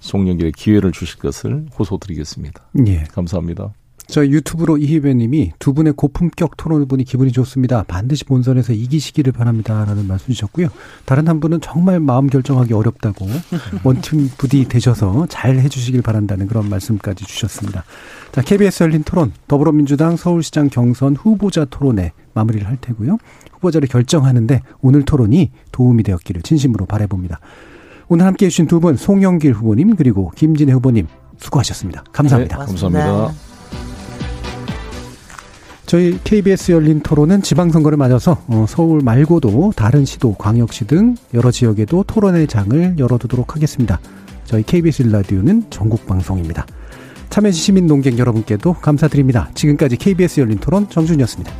[0.00, 2.62] 송영길의 기회를 주실 것을 호소드리겠습니다.
[2.86, 3.04] 예.
[3.04, 3.72] 감사합니다.
[4.10, 7.84] 저 유튜브로 이희배님이 두 분의 고품격 토론을 보니 기분이 좋습니다.
[7.86, 10.68] 반드시 본선에서 이기시기를 바랍니다라는 말씀 주셨고요.
[11.04, 13.26] 다른 한 분은 정말 마음 결정하기 어렵다고
[13.84, 17.84] 원팀 부디 되셔서 잘 해주시길 바란다는 그런 말씀까지 주셨습니다.
[18.32, 23.18] 자, KBS 열린 토론 더불어민주당 서울시장 경선 후보자 토론에 마무리를 할 테고요.
[23.52, 27.40] 후보자를 결정하는데 오늘 토론이 도움이 되었기를 진심으로 바라봅니다.
[28.08, 31.06] 오늘 함께 해 주신 두 분 송영길 후보님 그리고 김진애 후보님
[31.36, 32.04] 수고하셨습니다.
[32.10, 32.56] 감사합니다.
[32.58, 33.47] 네, 감사합니다.
[35.88, 42.04] 저희 KBS 열린 토론은 지방선거를 맞아서 어, 서울 말고도 다른 시도, 광역시 등 여러 지역에도
[42.06, 43.98] 토론의 장을 열어두도록 하겠습니다.
[44.44, 46.66] 저희 KBS 일라디오는 전국 방송입니다.
[47.30, 49.48] 참여해주신 시민 농객 여러분께도 감사드립니다.
[49.54, 51.50] 지금까지 KBS 열린 토론 정준이었습니다.